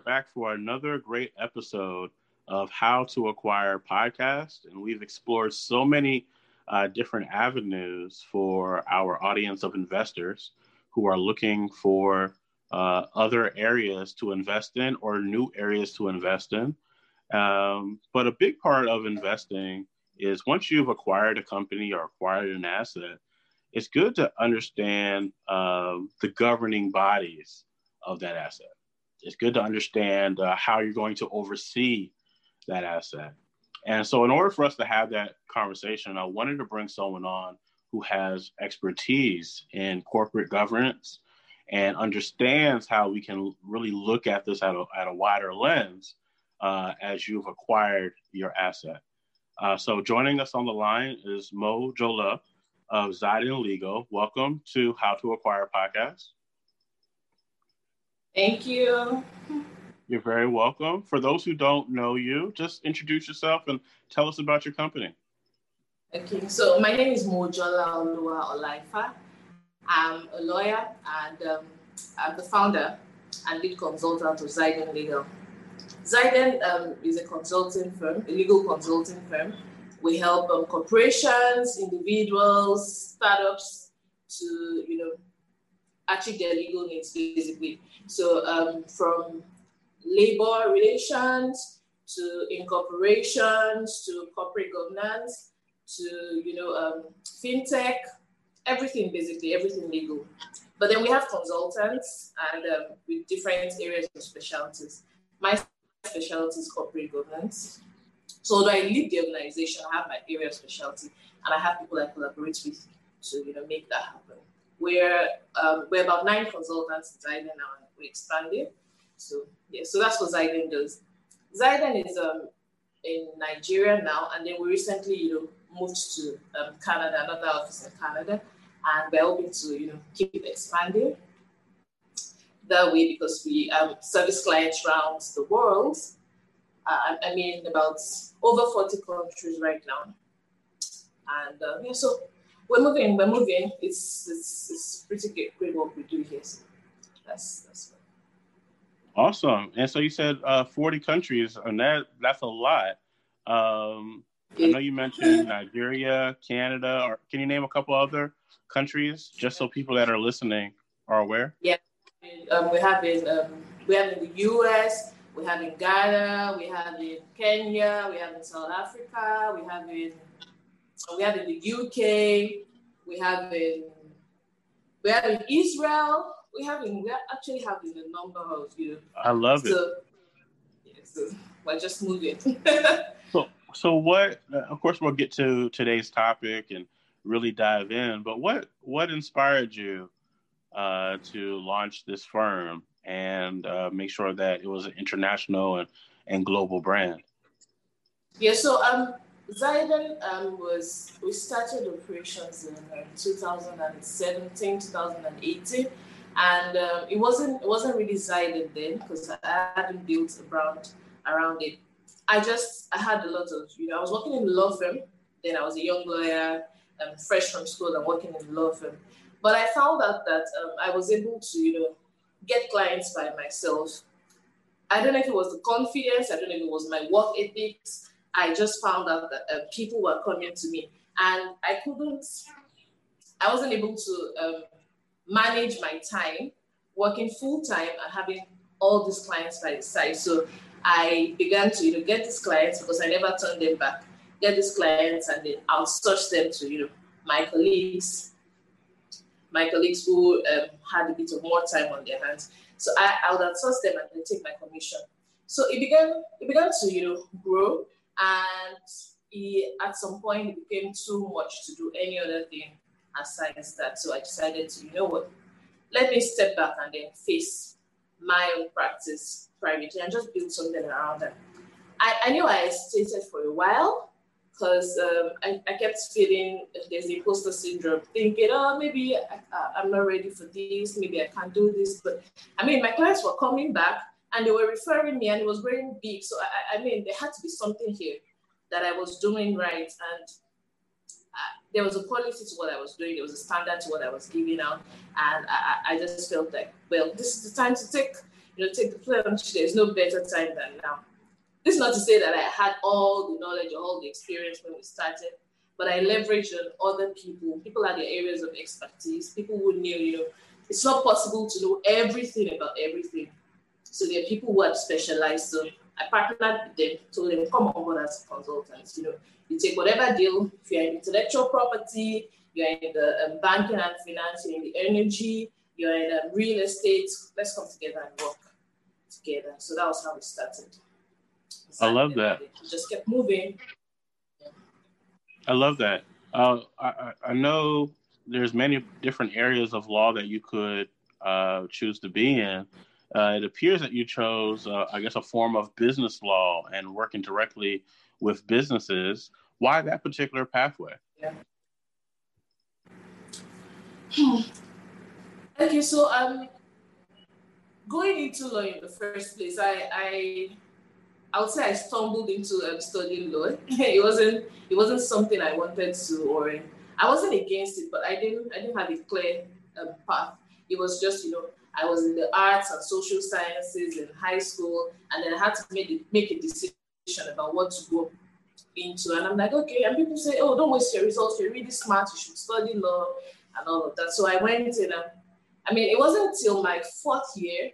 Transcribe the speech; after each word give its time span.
back 0.00 0.32
for 0.32 0.52
another 0.52 0.98
great 0.98 1.32
episode 1.38 2.10
of 2.48 2.70
How 2.70 3.04
to 3.10 3.28
Acquire 3.28 3.78
Podcast. 3.78 4.64
And 4.70 4.80
we've 4.80 5.02
explored 5.02 5.52
so 5.52 5.84
many 5.84 6.26
uh, 6.68 6.86
different 6.88 7.28
avenues 7.30 8.24
for 8.30 8.82
our 8.90 9.22
audience 9.22 9.62
of 9.62 9.74
investors 9.74 10.52
who 10.90 11.06
are 11.06 11.18
looking 11.18 11.68
for 11.68 12.34
uh, 12.72 13.04
other 13.14 13.56
areas 13.56 14.14
to 14.14 14.32
invest 14.32 14.76
in 14.76 14.96
or 15.00 15.20
new 15.20 15.50
areas 15.56 15.92
to 15.94 16.08
invest 16.08 16.52
in. 16.52 16.74
Um, 17.32 18.00
but 18.12 18.26
a 18.26 18.32
big 18.32 18.58
part 18.58 18.88
of 18.88 19.06
investing 19.06 19.86
is 20.18 20.46
once 20.46 20.70
you've 20.70 20.88
acquired 20.88 21.38
a 21.38 21.42
company 21.42 21.92
or 21.92 22.04
acquired 22.04 22.50
an 22.50 22.64
asset, 22.64 23.18
it's 23.72 23.88
good 23.88 24.14
to 24.16 24.32
understand 24.40 25.32
um, 25.48 26.08
the 26.22 26.28
governing 26.36 26.90
bodies 26.90 27.64
of 28.02 28.18
that 28.20 28.36
asset. 28.36 28.66
It's 29.22 29.36
good 29.36 29.54
to 29.54 29.62
understand 29.62 30.40
uh, 30.40 30.56
how 30.56 30.80
you're 30.80 30.92
going 30.92 31.16
to 31.16 31.28
oversee 31.30 32.10
that 32.68 32.84
asset. 32.84 33.34
And 33.86 34.06
so, 34.06 34.24
in 34.24 34.30
order 34.30 34.50
for 34.50 34.64
us 34.64 34.76
to 34.76 34.84
have 34.84 35.10
that 35.10 35.36
conversation, 35.50 36.18
I 36.18 36.24
wanted 36.24 36.58
to 36.58 36.64
bring 36.64 36.88
someone 36.88 37.24
on 37.24 37.56
who 37.92 38.02
has 38.02 38.52
expertise 38.60 39.64
in 39.72 40.02
corporate 40.02 40.50
governance 40.50 41.20
and 41.72 41.96
understands 41.96 42.86
how 42.86 43.08
we 43.08 43.20
can 43.20 43.54
really 43.66 43.90
look 43.90 44.26
at 44.26 44.44
this 44.44 44.62
at 44.62 44.74
a, 44.74 44.84
at 44.98 45.08
a 45.08 45.14
wider 45.14 45.54
lens 45.54 46.14
uh, 46.60 46.92
as 47.00 47.26
you've 47.26 47.46
acquired 47.46 48.12
your 48.32 48.52
asset. 48.56 49.00
Uh, 49.60 49.76
so, 49.76 50.00
joining 50.00 50.40
us 50.40 50.54
on 50.54 50.66
the 50.66 50.72
line 50.72 51.16
is 51.24 51.50
Mo 51.52 51.92
Jola 51.98 52.40
of 52.90 53.10
Ziden 53.10 53.62
Legal. 53.62 54.06
Welcome 54.10 54.60
to 54.72 54.94
How 55.00 55.14
to 55.14 55.32
Acquire 55.32 55.70
Podcast. 55.74 56.28
Thank 58.34 58.66
you. 58.66 59.24
You're 60.06 60.20
very 60.20 60.46
welcome. 60.46 61.02
For 61.02 61.20
those 61.20 61.44
who 61.44 61.54
don't 61.54 61.90
know 61.90 62.14
you, 62.14 62.52
just 62.56 62.84
introduce 62.84 63.26
yourself 63.26 63.62
and 63.68 63.80
tell 64.10 64.28
us 64.28 64.38
about 64.38 64.64
your 64.64 64.74
company. 64.74 65.14
Okay, 66.14 66.46
so 66.48 66.78
my 66.80 66.92
name 66.96 67.12
is 67.12 67.26
Mojola 67.26 67.86
Olua 67.94 68.56
Olaifa. 68.56 69.10
I'm 69.86 70.28
a 70.32 70.42
lawyer 70.42 70.88
and 71.22 71.42
um, 71.42 71.64
I'm 72.18 72.36
the 72.36 72.42
founder 72.42 72.98
and 73.48 73.62
lead 73.62 73.78
consultant 73.78 74.40
of 74.40 74.46
Ziden 74.48 74.92
Legal. 74.94 75.26
Ziden 76.04 76.62
um, 76.62 76.94
is 77.02 77.16
a 77.16 77.24
consulting 77.24 77.90
firm, 77.92 78.24
a 78.28 78.30
legal 78.32 78.64
consulting 78.64 79.20
firm. 79.28 79.54
We 80.02 80.18
help 80.18 80.50
um, 80.50 80.64
corporations, 80.66 81.78
individuals, 81.78 83.12
startups 83.14 83.90
to, 84.38 84.84
you 84.88 84.98
know, 84.98 85.12
achieve 86.14 86.38
their 86.38 86.54
legal 86.54 86.86
needs 86.86 87.12
basically. 87.12 87.80
So 88.06 88.44
um, 88.46 88.84
from 88.84 89.42
labor 90.04 90.72
relations 90.72 91.80
to 92.14 92.46
incorporations 92.50 94.04
to 94.06 94.28
corporate 94.34 94.72
governance 94.72 95.50
to 95.96 96.42
you 96.44 96.54
know 96.54 96.74
um, 96.74 97.04
fintech, 97.24 97.96
everything 98.66 99.10
basically, 99.12 99.54
everything 99.54 99.90
legal. 99.90 100.24
But 100.78 100.90
then 100.90 101.02
we 101.02 101.08
have 101.08 101.28
consultants 101.28 102.32
and 102.52 102.64
um, 102.64 102.82
with 103.06 103.26
different 103.26 103.74
areas 103.80 104.08
of 104.14 104.22
specialties. 104.22 105.02
My 105.40 105.60
specialty 106.04 106.60
is 106.60 106.70
corporate 106.70 107.12
governance. 107.12 107.80
So 108.42 108.56
although 108.56 108.70
I 108.70 108.80
lead 108.80 109.10
the 109.10 109.20
organization, 109.20 109.84
I 109.92 109.98
have 109.98 110.08
my 110.08 110.18
area 110.28 110.48
of 110.48 110.54
specialty, 110.54 111.08
and 111.44 111.54
I 111.54 111.58
have 111.58 111.80
people 111.80 111.98
I 111.98 112.06
collaborate 112.06 112.58
with 112.64 112.86
to 113.22 113.44
you 113.44 113.52
know 113.52 113.66
make 113.66 113.88
that 113.90 114.02
happen. 114.02 114.36
We're 114.80 115.28
um, 115.62 115.86
we're 115.90 116.04
about 116.04 116.24
nine 116.24 116.46
consultants 116.50 117.16
in 117.16 117.30
Ziden 117.30 117.44
now, 117.44 117.70
and 117.78 117.86
we're 117.98 118.08
expanding. 118.08 118.68
So 119.16 119.42
yeah, 119.70 119.82
so 119.84 120.00
that's 120.00 120.20
what 120.20 120.32
Ziden 120.32 120.70
does. 120.70 121.02
Ziden 121.60 122.04
is 122.04 122.16
um, 122.16 122.48
in 123.04 123.28
Nigeria 123.38 124.02
now, 124.02 124.30
and 124.34 124.46
then 124.46 124.54
we 124.60 124.68
recently, 124.68 125.16
you 125.16 125.34
know, 125.34 125.48
moved 125.80 126.16
to 126.16 126.38
um, 126.58 126.74
Canada, 126.84 127.24
another 127.24 127.46
office 127.46 127.86
in 127.86 127.92
Canada, 128.00 128.40
and 128.94 129.12
we're 129.12 129.22
hoping 129.22 129.50
to, 129.50 129.78
you 129.78 129.86
know, 129.88 129.98
keep 130.14 130.42
expanding 130.44 131.16
that 132.70 132.92
way 132.92 133.08
because 133.08 133.42
we 133.44 133.70
um, 133.70 133.96
service 134.00 134.42
clients 134.42 134.84
around 134.86 135.20
the 135.36 135.44
world. 135.50 135.98
Uh, 136.86 137.16
I 137.22 137.34
mean, 137.34 137.66
about 137.66 137.98
over 138.42 138.62
40 138.72 138.96
countries 139.06 139.58
right 139.60 139.82
now. 139.86 140.14
And 141.44 141.62
uh, 141.62 141.78
yeah, 141.84 141.92
so 141.92 142.20
we're 142.70 142.80
moving, 142.80 143.16
we're 143.16 143.26
moving. 143.26 143.72
It's, 143.82 144.28
it's, 144.30 144.70
it's 144.70 145.04
pretty 145.08 145.28
great, 145.28 145.58
great 145.58 145.76
what 145.76 145.94
we 145.96 146.04
do 146.04 146.22
here. 146.22 146.38
So 146.42 146.60
that's, 147.26 147.62
that's 147.62 147.92
Awesome. 149.16 149.72
And 149.76 149.90
so 149.90 149.98
you 149.98 150.08
said 150.08 150.38
uh, 150.44 150.64
40 150.64 151.00
countries, 151.00 151.58
and 151.62 151.78
that 151.80 152.06
that's 152.22 152.42
a 152.42 152.46
lot. 152.46 152.98
Um, 153.46 154.22
I 154.58 154.66
know 154.66 154.78
you 154.78 154.92
mentioned 154.92 155.48
Nigeria, 155.48 156.36
Canada, 156.46 157.02
or 157.06 157.18
can 157.28 157.40
you 157.40 157.46
name 157.46 157.64
a 157.64 157.68
couple 157.68 157.94
other 157.94 158.34
countries 158.72 159.30
just 159.36 159.58
so 159.58 159.68
people 159.68 159.96
that 159.96 160.08
are 160.08 160.18
listening 160.18 160.72
are 161.08 161.20
aware? 161.20 161.54
Yeah, 161.60 161.76
um, 162.52 162.70
we 162.70 162.78
have 162.78 163.04
in 163.04 163.28
um, 163.28 163.46
we 163.88 163.96
have 163.96 164.12
in 164.12 164.20
the 164.20 164.30
U.S., 164.42 165.12
we 165.34 165.44
have 165.44 165.60
in 165.60 165.74
Ghana, 165.76 166.54
we 166.56 166.68
have 166.68 167.00
in 167.00 167.18
Kenya, 167.36 168.08
we 168.10 168.18
have 168.18 168.34
in 168.34 168.44
South 168.44 168.70
Africa, 168.70 169.56
we 169.60 169.68
have 169.68 169.90
in 169.90 170.12
we 171.16 171.22
have 171.22 171.36
in 171.36 171.46
the 171.46 171.72
UK, 171.72 172.66
we 173.06 173.18
have 173.20 173.52
in 173.52 173.84
we 175.02 175.10
have 175.10 175.24
in 175.24 175.42
Israel, 175.48 176.34
we 176.56 176.64
have 176.64 176.84
in, 176.84 177.02
we 177.02 177.12
actually 177.32 177.60
have 177.62 177.78
in 177.84 177.94
a 177.96 178.10
number 178.10 178.40
of 178.40 178.68
you. 178.76 178.92
Know, 178.92 178.98
I 179.16 179.30
love 179.30 179.66
so, 179.66 179.68
it. 179.68 180.04
Yeah, 180.84 180.92
so 181.04 181.36
we're 181.64 181.78
just 181.78 182.02
moving. 182.02 182.38
so, 183.32 183.48
so 183.74 183.94
what? 183.94 184.42
Of 184.52 184.80
course, 184.80 185.00
we'll 185.00 185.12
get 185.12 185.32
to 185.32 185.70
today's 185.70 186.10
topic 186.10 186.66
and 186.70 186.86
really 187.24 187.50
dive 187.50 187.90
in. 187.90 188.22
But 188.22 188.40
what 188.40 188.68
what 188.82 189.10
inspired 189.10 189.74
you 189.74 190.10
uh, 190.74 191.18
to 191.32 191.56
launch 191.58 192.04
this 192.04 192.24
firm 192.24 192.82
and 193.04 193.66
uh, 193.66 193.90
make 193.92 194.10
sure 194.10 194.34
that 194.34 194.60
it 194.60 194.66
was 194.66 194.86
an 194.86 194.94
international 194.98 195.78
and, 195.78 195.88
and 196.26 196.44
global 196.44 196.80
brand? 196.80 197.22
Yeah. 198.38 198.54
So 198.54 198.82
um. 198.82 199.14
Ziden 199.52 200.22
um, 200.32 200.58
was, 200.58 201.12
we 201.22 201.32
started 201.32 201.88
operations 201.88 202.66
in 202.66 202.76
um, 202.98 203.04
2017, 203.16 204.78
2018 204.80 205.86
and 206.36 206.76
um, 206.76 207.06
it 207.08 207.18
wasn't 207.18 207.62
it 207.62 207.68
wasn't 207.68 207.96
really 207.96 208.14
Ziden 208.14 208.72
then 208.74 208.98
because 208.98 209.30
I 209.30 209.68
hadn't 209.76 210.06
built 210.06 210.38
a 210.38 210.42
brand 210.44 210.90
around 211.26 211.62
it. 211.62 211.78
I 212.28 212.40
just 212.40 212.88
I 212.92 212.98
had 212.98 213.24
a 213.24 213.30
lot 213.30 213.48
of 213.48 213.70
you 213.76 213.88
know 213.88 213.98
I 213.98 214.00
was 214.00 214.12
working 214.12 214.34
in 214.34 214.54
law 214.54 214.70
firm. 214.76 214.98
Then 215.44 215.56
I 215.56 215.62
was 215.62 215.76
a 215.76 215.84
young 215.84 216.04
lawyer, 216.06 216.64
um, 217.00 217.16
fresh 217.16 217.50
from 217.50 217.66
school 217.66 217.94
and 217.94 218.04
working 218.04 218.32
in 218.38 218.54
law 218.54 218.72
firm. 218.72 218.96
But 219.42 219.54
I 219.54 219.66
found 219.74 220.02
out 220.02 220.24
that 220.26 220.44
um, 220.62 220.70
I 220.82 220.90
was 220.90 221.10
able 221.10 221.40
to 221.40 221.58
you 221.58 221.80
know 221.80 221.88
get 222.46 222.70
clients 222.70 223.14
by 223.14 223.30
myself. 223.36 224.02
I 224.90 225.02
don't 225.02 225.12
know 225.12 225.20
if 225.20 225.26
it 225.26 225.34
was 225.34 225.52
the 225.52 225.60
confidence. 225.60 226.30
I 226.30 226.36
don't 226.36 226.48
know 226.48 226.56
if 226.56 226.62
it 226.62 226.70
was 226.70 226.88
my 226.88 227.06
work 227.10 227.34
ethics. 227.38 228.09
I 228.34 228.54
just 228.54 228.80
found 228.82 229.08
out 229.08 229.30
that 229.30 229.42
uh, 229.54 229.58
people 229.74 230.02
were 230.02 230.20
coming 230.24 230.52
to 230.54 230.70
me, 230.70 230.90
and 231.18 231.50
I 231.64 231.78
couldn't. 231.84 232.24
I 233.40 233.52
wasn't 233.52 233.72
able 233.72 233.96
to 233.96 234.32
um, 234.42 234.54
manage 235.28 235.80
my 235.80 236.00
time, 236.10 236.52
working 236.94 237.30
full 237.30 237.62
time 237.62 237.88
and 237.88 238.12
having 238.12 238.40
all 238.80 239.06
these 239.06 239.20
clients 239.20 239.60
by 239.60 239.76
the 239.76 239.82
side. 239.82 240.16
So 240.16 240.46
I 240.84 241.34
began 241.38 241.70
to 241.70 241.84
you 241.84 241.98
know 241.98 242.04
get 242.04 242.24
these 242.24 242.38
clients 242.38 242.80
because 242.80 243.00
I 243.00 243.06
never 243.06 243.34
turned 243.40 243.62
them 243.62 243.76
back. 243.76 244.04
Get 244.40 244.56
these 244.56 244.74
clients 244.74 245.28
and 245.28 245.44
then 245.44 245.56
outsource 245.68 246.30
them 246.30 246.50
to 246.52 246.70
you 246.70 246.80
know 246.82 246.88
my 247.24 247.46
colleagues, 247.50 248.32
my 249.50 249.68
colleagues 249.70 250.04
who 250.04 250.44
um, 250.46 250.68
had 250.92 251.10
a 251.10 251.14
bit 251.14 251.30
of 251.32 251.42
more 251.42 251.62
time 251.72 251.92
on 251.92 252.04
their 252.04 252.24
hands. 252.24 252.50
So 252.76 252.90
I, 252.96 253.14
I 253.28 253.32
would 253.32 253.40
outsource 253.40 253.82
them 253.82 253.94
and 254.00 254.08
then 254.14 254.22
take 254.24 254.42
my 254.42 254.52
commission. 254.62 255.00
So 255.46 255.64
it 255.68 255.80
began 255.80 256.22
it 256.40 256.48
began 256.48 256.70
to 256.80 256.92
you 256.92 257.08
know 257.08 257.24
grow 257.42 257.84
and 258.20 258.76
it, 259.32 259.74
at 259.84 259.96
some 259.96 260.20
point 260.20 260.50
it 260.50 260.68
became 260.68 260.92
too 260.92 261.30
much 261.34 261.66
to 261.66 261.74
do 261.74 261.92
any 262.00 262.18
other 262.18 262.44
thing 262.44 262.72
aside 263.20 263.54
that. 263.78 263.98
So 263.98 264.14
I 264.14 264.20
decided 264.20 264.68
to, 264.68 264.86
you 264.86 264.92
know 264.92 265.06
what, 265.06 265.30
let 265.92 266.10
me 266.10 266.20
step 266.20 266.56
back 266.56 266.74
and 266.82 266.92
then 266.92 267.10
face 267.14 267.76
my 268.20 268.54
own 268.58 268.66
practice 268.70 269.48
privately 269.60 270.00
and 270.00 270.12
just 270.12 270.32
build 270.34 270.52
something 270.52 270.84
around 270.84 271.20
that. 271.20 271.34
I, 272.00 272.14
I 272.26 272.30
knew 272.30 272.46
I 272.46 272.56
hesitated 272.56 273.22
for 273.30 273.42
a 273.42 273.52
while 273.52 274.10
because 274.52 274.98
um, 274.98 275.30
I, 275.42 275.60
I 275.68 275.78
kept 275.78 275.98
feeling 276.12 276.66
there's 276.90 277.06
the 277.06 277.16
imposter 277.16 277.52
syndrome, 277.52 278.02
thinking, 278.12 278.48
oh, 278.50 278.78
maybe 278.78 279.16
I, 279.16 279.82
am 279.82 279.90
not 279.90 280.06
ready 280.06 280.28
for 280.30 280.44
this, 280.44 280.98
maybe 280.98 281.22
I 281.22 281.28
can't 281.28 281.52
do 281.52 281.72
this. 281.72 282.00
But 282.02 282.22
I 282.58 282.66
mean, 282.66 282.82
my 282.82 282.90
clients 282.90 283.24
were 283.24 283.36
coming 283.38 283.72
back 283.72 284.02
and 284.34 284.46
they 284.46 284.50
were 284.50 284.66
referring 284.66 285.18
me 285.18 285.28
and 285.28 285.40
it 285.40 285.46
was 285.46 285.60
growing 285.60 285.98
big. 286.02 286.22
So 286.22 286.36
I, 286.36 286.78
I 286.78 286.84
mean, 286.84 287.04
there 287.04 287.14
had 287.18 287.32
to 287.32 287.42
be 287.42 287.48
something 287.48 287.94
here 287.98 288.16
that 288.70 288.84
I 288.84 288.92
was 288.92 289.18
doing 289.18 289.56
right. 289.56 289.90
And 290.12 290.28
uh, 291.34 291.52
there 291.74 291.84
was 291.84 291.96
a 291.96 292.04
quality 292.04 292.44
to 292.44 292.54
what 292.56 292.72
I 292.72 292.80
was 292.80 292.94
doing, 292.96 293.16
there 293.16 293.22
was 293.22 293.32
a 293.32 293.36
standard 293.36 293.80
to 293.82 293.88
what 293.90 294.02
I 294.02 294.10
was 294.10 294.26
giving 294.26 294.60
out, 294.60 294.80
and 295.16 295.46
I, 295.48 295.94
I 295.94 295.98
just 295.98 296.32
felt 296.32 296.52
like, 296.52 296.72
well, 296.90 297.12
this 297.16 297.36
is 297.36 297.52
the 297.52 297.62
time 297.62 297.74
to 297.76 297.90
take, 297.90 298.14
you 298.56 298.66
know, 298.66 298.72
take 298.72 298.92
the 298.92 298.98
plunge. 298.98 299.52
There's 299.52 299.74
no 299.74 299.92
better 299.94 300.20
time 300.20 300.54
than 300.56 300.78
now. 300.82 301.00
This 301.64 301.74
is 301.74 301.80
not 301.80 301.94
to 301.94 302.00
say 302.00 302.18
that 302.18 302.34
I 302.34 302.40
had 302.40 302.74
all 302.82 303.32
the 303.32 303.38
knowledge 303.38 303.72
or 303.72 303.80
all 303.80 304.00
the 304.00 304.08
experience 304.08 304.60
when 304.64 304.74
we 304.74 304.82
started, 304.82 305.32
but 305.76 305.88
I 305.88 306.00
leveraged 306.00 306.52
on 306.54 306.92
other 306.92 307.10
people. 307.10 307.60
People 307.62 307.84
had 307.84 307.96
their 307.96 308.04
areas 308.04 308.42
of 308.42 308.50
expertise. 308.58 309.30
People 309.30 309.58
who 309.58 309.74
knew, 309.74 309.96
you 309.96 310.16
know, 310.16 310.24
it's 310.68 310.84
not 310.84 311.04
possible 311.04 311.48
to 311.50 311.62
know 311.62 311.80
everything 311.86 312.54
about 312.54 312.70
everything. 312.82 313.28
So 313.90 314.06
there 314.06 314.22
are 314.22 314.26
people 314.26 314.52
who 314.52 314.62
are 314.62 314.74
specialized. 314.74 315.48
So 315.48 315.66
I 315.98 316.04
partnered 316.10 316.60
with 316.68 316.76
them, 316.76 316.98
told 317.12 317.32
them, 317.32 317.44
come 317.50 317.68
on 317.68 317.72
board 317.72 318.04
as 318.04 318.26
consultants. 318.30 318.96
You 318.96 319.04
know, 319.04 319.14
you 319.48 319.58
take 319.58 319.76
whatever 319.76 320.16
deal, 320.16 320.50
if 320.64 320.70
you're 320.70 320.82
in 320.82 320.96
intellectual 320.96 321.46
property, 321.46 322.28
you're 322.54 322.68
in 322.68 322.92
the 322.94 323.26
um, 323.26 323.40
banking 323.42 323.76
and 323.76 323.94
finance, 324.06 324.46
you're 324.46 324.56
in 324.56 324.62
the 324.62 324.74
energy, 324.78 325.50
you're 325.76 325.94
in 325.94 326.12
um, 326.12 326.30
real 326.34 326.62
estate, 326.62 327.08
let's 327.36 327.54
come 327.54 327.66
together 327.70 328.08
and 328.10 328.20
work 328.20 328.36
together. 329.10 329.54
So 329.58 329.74
that 329.76 329.86
was 329.86 330.04
how 330.04 330.14
we 330.14 330.20
started. 330.20 330.76
I 331.80 331.90
love 331.90 332.14
that. 332.14 332.40
Just 332.68 332.90
kept 332.90 333.08
moving. 333.08 333.58
I 335.46 335.52
love 335.52 335.78
that. 335.78 336.04
Uh, 336.32 336.60
I, 336.78 337.12
I 337.26 337.32
know 337.32 337.90
there's 338.26 338.54
many 338.54 338.84
different 339.02 339.32
areas 339.34 339.74
of 339.74 339.88
law 339.88 340.12
that 340.12 340.26
you 340.26 340.40
could 340.40 340.88
uh, 341.20 341.66
choose 341.70 341.98
to 342.00 342.08
be 342.08 342.40
in. 342.40 342.66
Uh, 343.14 343.34
it 343.36 343.44
appears 343.44 343.80
that 343.80 343.92
you 343.92 344.04
chose, 344.04 344.66
uh, 344.66 344.86
I 344.92 345.00
guess, 345.00 345.16
a 345.16 345.22
form 345.22 345.56
of 345.56 345.74
business 345.76 346.20
law 346.22 346.64
and 346.72 346.94
working 346.94 347.22
directly 347.22 347.82
with 348.20 348.46
businesses. 348.46 349.30
Why 349.58 349.82
that 349.82 350.02
particular 350.02 350.44
pathway? 350.44 350.92
Yeah. 351.18 351.32
Hmm. 354.12 354.40
Okay, 355.60 355.82
so 355.82 356.10
um, 356.10 356.48
going 357.88 358.24
into 358.26 358.48
law 358.48 358.60
in 358.60 358.80
the 358.80 358.88
first 358.88 359.36
place, 359.36 359.58
I, 359.58 359.88
I 359.92 360.48
I 361.32 361.40
would 361.40 361.50
say 361.50 361.64
I 361.64 361.74
stumbled 361.74 362.28
into 362.28 362.54
um, 362.68 362.80
studying 362.80 363.30
law. 363.30 363.46
it 363.68 364.02
wasn't 364.02 364.44
it 364.68 364.76
wasn't 364.76 365.00
something 365.00 365.40
I 365.40 365.54
wanted 365.54 365.94
to, 365.94 366.22
or 366.24 366.54
I 366.98 367.08
wasn't 367.08 367.34
against 367.34 367.78
it, 367.78 367.90
but 367.90 368.04
I 368.04 368.16
didn't 368.16 368.52
I 368.54 368.60
didn't 368.60 368.78
have 368.78 368.90
a 368.90 368.96
clear 368.98 369.44
um, 369.80 369.88
path. 370.08 370.34
It 370.68 370.78
was 370.78 371.00
just 371.00 371.24
you 371.24 371.32
know 371.32 371.44
I 371.74 371.84
was 371.84 372.04
in 372.04 372.14
the 372.14 372.28
arts 372.34 372.70
and 372.70 372.82
social 372.82 373.20
sciences 373.20 373.98
in 373.98 374.08
high 374.18 374.38
school, 374.38 374.90
and 375.12 375.24
then 375.24 375.34
I 375.34 375.38
had 375.38 375.54
to 375.54 375.62
make 375.70 375.90
a, 375.90 376.00
make 376.12 376.30
a 376.30 376.40
decision 376.40 376.74
about 377.32 377.54
what 377.54 377.70
to 377.72 377.90
go 377.90 378.10
into. 378.76 379.12
And 379.12 379.26
I'm 379.26 379.36
like, 379.36 379.52
okay. 379.52 379.84
And 379.84 379.96
people 379.96 380.16
say, 380.16 380.38
oh, 380.40 380.56
don't 380.56 380.70
waste 380.70 380.94
your 380.94 381.04
results. 381.04 381.38
You're 381.40 381.52
really 381.52 381.70
smart. 381.70 382.08
You 382.12 382.20
should 382.20 382.38
study 382.38 382.74
law 382.74 383.06
and 383.58 383.68
all 383.68 383.86
of 383.86 383.96
that. 383.96 384.10
So 384.12 384.28
I 384.28 384.42
went 384.42 384.76
in. 384.78 384.92
And, 384.92 385.04
I 385.66 385.74
mean, 385.74 385.88
it 385.88 385.98
wasn't 385.98 386.30
until 386.30 386.62
my 386.62 386.82
fourth 387.02 387.30
year 387.36 387.70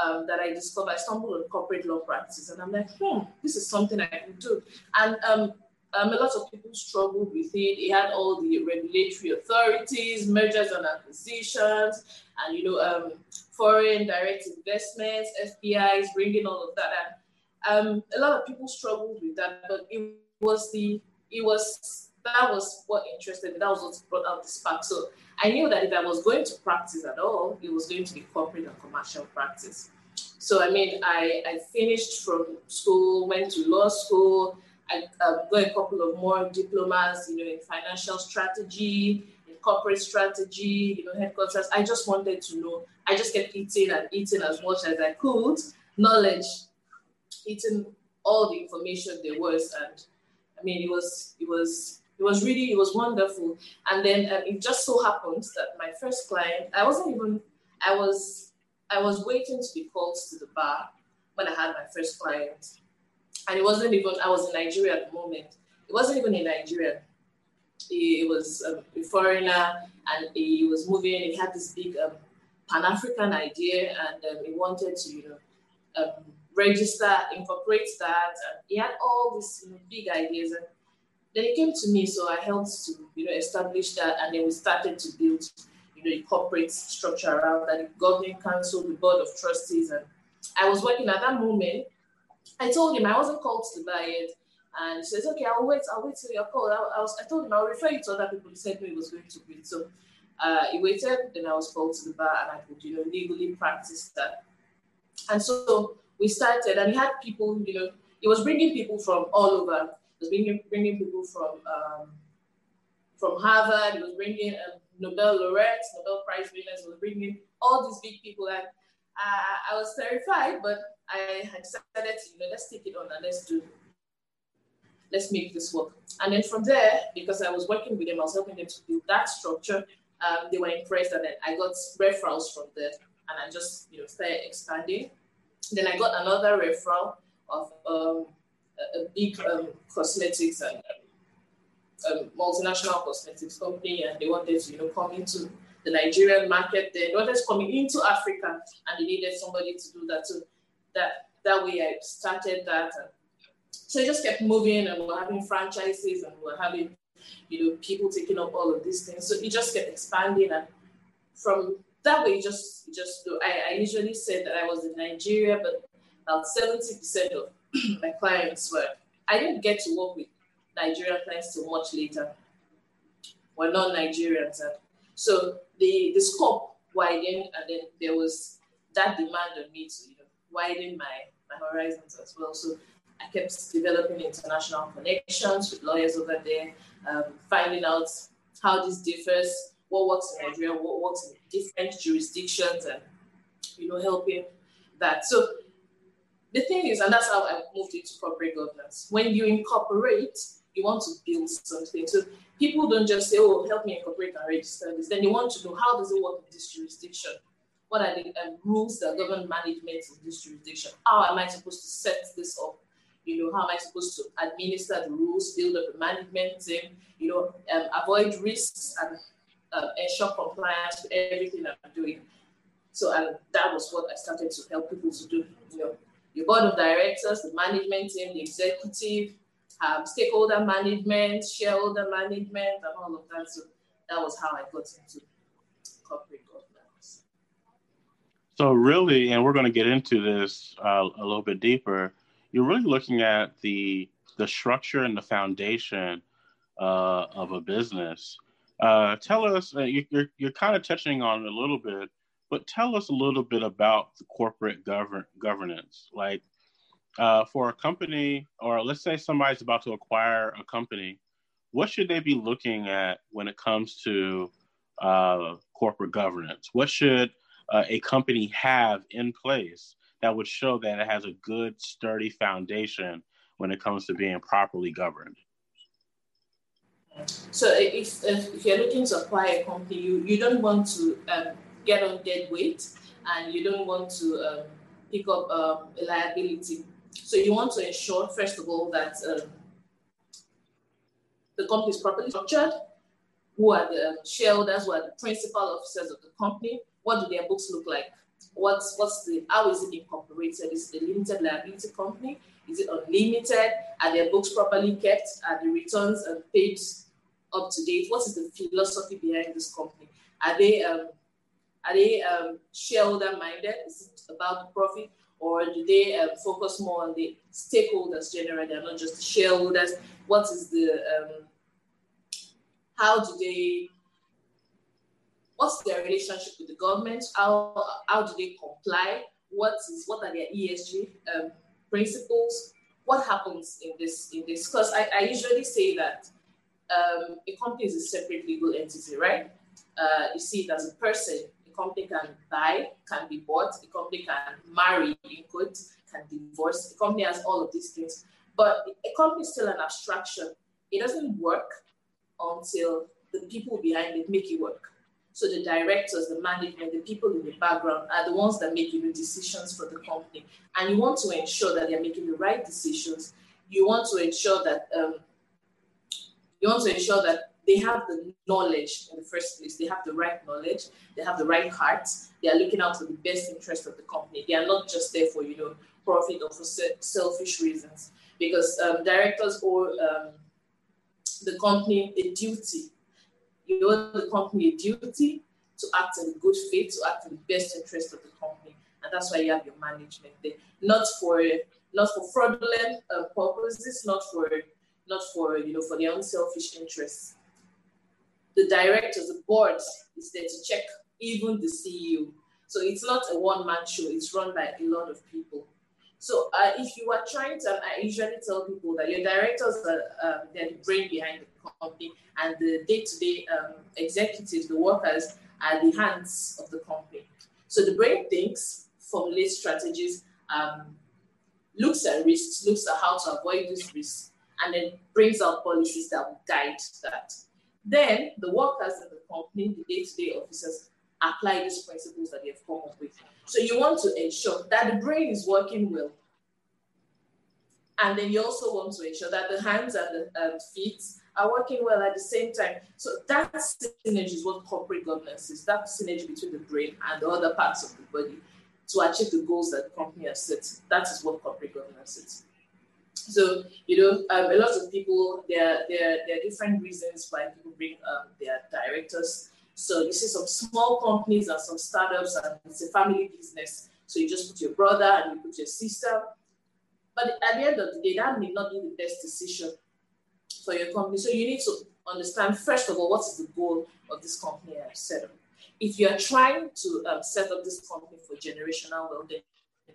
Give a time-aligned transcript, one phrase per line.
[0.00, 3.56] um, that I discovered, I stumbled on corporate law practice, and I'm like, hmm, this
[3.56, 4.62] is something I can do.
[4.94, 5.52] And um,
[5.92, 7.58] um, a lot of people struggled with it.
[7.58, 12.04] It had all the regulatory authorities, mergers and acquisitions,
[12.46, 13.12] and you know, um,
[13.50, 17.20] foreign direct investments, FPIs, bringing all of that.
[17.68, 21.00] And um, a lot of people struggled with that, but it was the
[21.30, 23.58] it was that was what interested me.
[23.58, 24.84] That was what brought out the spark.
[24.84, 25.08] So
[25.42, 28.14] I knew that if I was going to practice at all, it was going to
[28.14, 29.90] be corporate and commercial practice.
[30.38, 34.58] So I mean, I, I finished from school, went to law school.
[34.90, 40.00] I uh, got a couple of more diplomas, you know, in financial strategy, in corporate
[40.00, 41.68] strategy, you know, headquarters.
[41.74, 42.84] I just wanted to know.
[43.06, 45.58] I just kept eating and eating as much as I could,
[45.96, 46.46] knowledge,
[47.46, 47.86] eating
[48.24, 50.04] all the information there was, and
[50.58, 53.58] I mean, it was it was it was really, it was wonderful.
[53.90, 57.40] And then um, it just so happened that my first client, I wasn't even,
[57.84, 58.52] I was,
[58.90, 60.90] I was waiting to be called to the bar
[61.34, 62.78] when I had my first client.
[63.48, 65.46] And it wasn't even, I was in Nigeria at the moment.
[65.88, 67.00] It wasn't even in Nigeria.
[67.88, 69.72] He, was a foreigner
[70.14, 72.12] and he was moving, he had this big um,
[72.70, 76.24] Pan-African idea and um, he wanted to, you know, um,
[76.56, 78.34] register, incorporate that.
[78.50, 80.52] And he had all these you know, big ideas.
[80.52, 80.66] And
[81.34, 84.44] then it came to me, so I helped to you know establish that, and then
[84.44, 85.44] we started to build
[85.94, 90.04] you know a corporate structure around that, the governing council, the board of trustees, and
[90.60, 91.86] I was working at that moment.
[92.58, 94.30] I told him I wasn't called to buy it.
[94.80, 95.82] and he says, "Okay, I'll wait.
[95.92, 98.12] I'll wait till you're called." I, I, was, I told him I'll refer you to
[98.12, 98.50] other people.
[98.50, 99.66] He said no, he was going to wait.
[99.66, 99.86] So
[100.42, 101.18] uh, he waited.
[101.34, 104.44] Then I was called to the bar, and I could you know legally practice that.
[105.30, 107.88] And so we started, and he had people, you know,
[108.20, 112.08] he was bringing people from all over He was bringing, bringing people from um,
[113.16, 113.94] from Harvard.
[113.94, 116.82] He was bringing um, Nobel laureates, Nobel Prize winners.
[116.82, 118.48] He was bringing all these big people.
[118.48, 118.64] And
[119.16, 120.78] I, I was terrified, but
[121.12, 123.62] I had decided you know, let's take it on and let's do
[125.12, 125.92] let's make this work.
[126.20, 128.74] And then from there, because I was working with them, I was helping them to
[128.86, 129.84] build that structure.
[130.20, 132.90] Um, they were impressed, and then I got referrals from there,
[133.28, 135.10] and I just you know started expanding.
[135.72, 137.14] Then I got another referral
[137.48, 138.26] of um,
[138.94, 140.82] a big um, cosmetics and
[142.10, 145.50] um, multinational cosmetics company, and they wanted to, you know, come into
[145.84, 146.92] the Nigerian market.
[146.92, 150.26] They wanted come into Africa, and they needed somebody to do that.
[150.26, 150.40] So
[150.94, 152.92] that that way, I started that.
[153.70, 156.96] So it just kept moving, and we we're having franchises, and we we're having,
[157.48, 159.26] you know, people taking up all of these things.
[159.26, 160.66] So it just kept expanding, and
[161.34, 165.88] from that way, just just I, I usually said that I was in Nigeria, but
[166.26, 167.50] about seventy percent of
[168.02, 168.86] my clients were,
[169.28, 170.26] I didn't get to work with
[170.76, 172.32] Nigerian clients till much later.
[173.56, 174.60] We're not Nigerians.
[175.14, 178.58] So the, the scope widened, and then there was
[178.94, 180.19] that demand on me to you know,
[180.52, 181.06] widen my,
[181.48, 182.54] my horizons as well.
[182.54, 182.76] So
[183.20, 186.72] I kept developing international connections with lawyers over there,
[187.08, 188.08] um, finding out
[188.62, 193.00] how this differs, what works in Nigeria, what works in different jurisdictions, and
[193.76, 194.44] you know, helping
[195.00, 195.24] that.
[195.24, 195.46] So
[196.52, 199.06] the thing is, and that's how I moved into corporate governance.
[199.10, 200.38] When you incorporate,
[200.74, 202.06] you want to build something.
[202.06, 202.22] So
[202.58, 205.68] people don't just say, "Oh, help me incorporate and register this." Then they want to
[205.68, 207.32] know how does it work in this jurisdiction.
[207.90, 210.92] What are the um, rules that govern management in this jurisdiction?
[211.04, 212.78] How am I supposed to set this up?
[213.24, 216.96] You know, how am I supposed to administer the rules, build up a management team,
[217.18, 219.18] you know, um, avoid risks and
[219.72, 222.20] uh, ensure compliance with everything I'm doing.
[222.92, 225.44] So that was what I started to help people to do.
[225.72, 225.96] You know,
[226.32, 229.34] your board of directors, the management team, the executive,
[229.84, 233.50] um, stakeholder management, shareholder management, and all of that.
[233.50, 233.62] So
[234.08, 235.26] that was how I got into
[236.08, 236.49] corporate.
[238.60, 242.12] So really, and we're going to get into this uh, a little bit deeper.
[242.52, 246.20] You're really looking at the the structure and the foundation
[246.78, 248.36] uh, of a business.
[248.78, 252.10] Uh, tell us, uh, you, you're, you're kind of touching on it a little bit,
[252.50, 256.10] but tell us a little bit about the corporate govern- governance.
[256.12, 256.42] Like
[257.18, 261.18] uh, for a company, or let's say somebody's about to acquire a company,
[261.70, 264.50] what should they be looking at when it comes to
[265.00, 266.68] uh, corporate governance?
[266.74, 267.30] What should
[267.70, 272.30] uh, a company have in place that would show that it has a good, sturdy
[272.30, 273.22] foundation
[273.56, 275.36] when it comes to being properly governed?
[277.50, 281.46] So if, if you're looking to acquire a company, you, you don't want to um,
[281.84, 282.88] get on dead weight
[283.26, 284.60] and you don't want to um,
[285.10, 286.84] pick up um, a liability.
[287.12, 289.50] So you want to ensure, first of all, that um,
[291.56, 292.72] the company is properly structured,
[293.56, 297.46] who are the shareholders, who are the principal officers of the company, what do their
[297.48, 298.06] books look like?
[298.54, 300.72] What's, what's the, how is it incorporated?
[300.72, 302.38] Is it a limited liability company?
[302.68, 303.72] Is it unlimited?
[304.02, 305.28] Are their books properly kept?
[305.48, 306.78] Are the returns and paid
[307.52, 308.06] up to date?
[308.08, 310.08] What is the philosophy behind this company?
[310.46, 311.08] Are they um,
[311.86, 313.74] are they um, shareholder minded?
[313.86, 315.10] Is it about the profit?
[315.38, 319.94] Or do they um, focus more on the stakeholders generally and not just the shareholders?
[320.26, 321.44] What is the, um,
[322.96, 323.88] how do they,
[325.60, 327.22] what's their relationship with the government?
[327.36, 327.74] How,
[328.06, 329.24] how do they comply?
[329.50, 331.50] What is, what are their ESG um,
[331.90, 332.72] principles?
[333.04, 334.66] What happens in this, in this?
[334.66, 336.30] Because I, I usually say that
[336.90, 339.50] um, a company is a separate legal entity, right?
[339.98, 343.86] Uh, you see it as a person A company can buy, can be bought, a
[343.88, 345.44] company can marry, in
[346.10, 346.94] can divorce.
[346.94, 348.24] A company has all of these things.
[348.56, 350.54] But a company is still an abstraction.
[350.90, 351.70] It doesn't work
[352.40, 354.90] until the people behind it make it work.
[355.32, 358.92] So the directors, the management, the people in the background are the ones that make
[358.92, 360.44] the decisions for the company.
[360.76, 363.32] And you want to ensure that they're making the right decisions.
[363.70, 365.14] You want to ensure that um,
[366.60, 369.76] you want to ensure that they have the knowledge in the first place.
[369.76, 370.86] They have the right knowledge.
[371.16, 372.08] They have the right heart.
[372.42, 374.44] They are looking out for the best interest of the company.
[374.48, 378.12] They are not just there for you know profit or for selfish reasons.
[378.38, 380.32] Because um, directors owe um,
[381.42, 382.90] the company a duty.
[383.70, 385.42] You owe the company a duty
[385.78, 389.12] to act in good faith, to act in the best interest of the company, and
[389.12, 390.52] that's why you have your management there.
[390.82, 391.42] Not for
[391.92, 394.48] not for fraudulent uh, purposes, not for
[395.08, 397.34] not for you know for their own selfish interests
[398.56, 399.76] the directors, the board
[400.16, 400.82] is there to check
[401.20, 402.28] even the CEO.
[402.66, 405.66] So it's not a one man show, it's run by a lot of people.
[406.18, 410.02] So uh, if you are trying to, I usually tell people that your directors are
[410.22, 411.46] um, they're the brain behind the
[411.80, 412.12] company,
[412.42, 417.26] and the day-to-day um, executives, the workers, are the hands of the company.
[417.68, 420.24] So the brain thinks, formulates strategies,
[420.54, 420.96] um,
[421.78, 424.32] looks at risks, looks at how to avoid these risks,
[424.64, 427.32] and then brings out policies that will guide that.
[427.84, 430.90] Then the workers in the company, the day-to-day officers,
[431.22, 433.12] apply these principles that they've come up with.
[433.44, 436.10] So you want to ensure that the brain is working well.
[438.02, 441.02] And then you also want to ensure that the hands and the um, feet
[441.40, 442.76] are working well at the same time.
[442.96, 445.64] So that synergy is what corporate governance is.
[445.64, 448.36] That synergy between the brain and the other parts of the body
[448.88, 450.68] to achieve the goals that the company has set.
[450.90, 452.44] That is what corporate governance is.
[453.14, 457.46] So, you know, um, a lot of people, there, there, there are different reasons why
[457.54, 459.50] people bring um, their directors.
[459.74, 463.88] So you see some small companies and some startups, and it's a family business.
[464.06, 466.22] So you just put your brother and you put your sister.
[467.14, 469.72] But at the end of the day, that may not be the best decision
[470.64, 471.18] for your company.
[471.18, 471.76] So you need to
[472.10, 475.30] understand, first of all, what is the goal of this company I have set up.
[475.78, 479.40] If you are trying to um, set up this company for generational wealth, then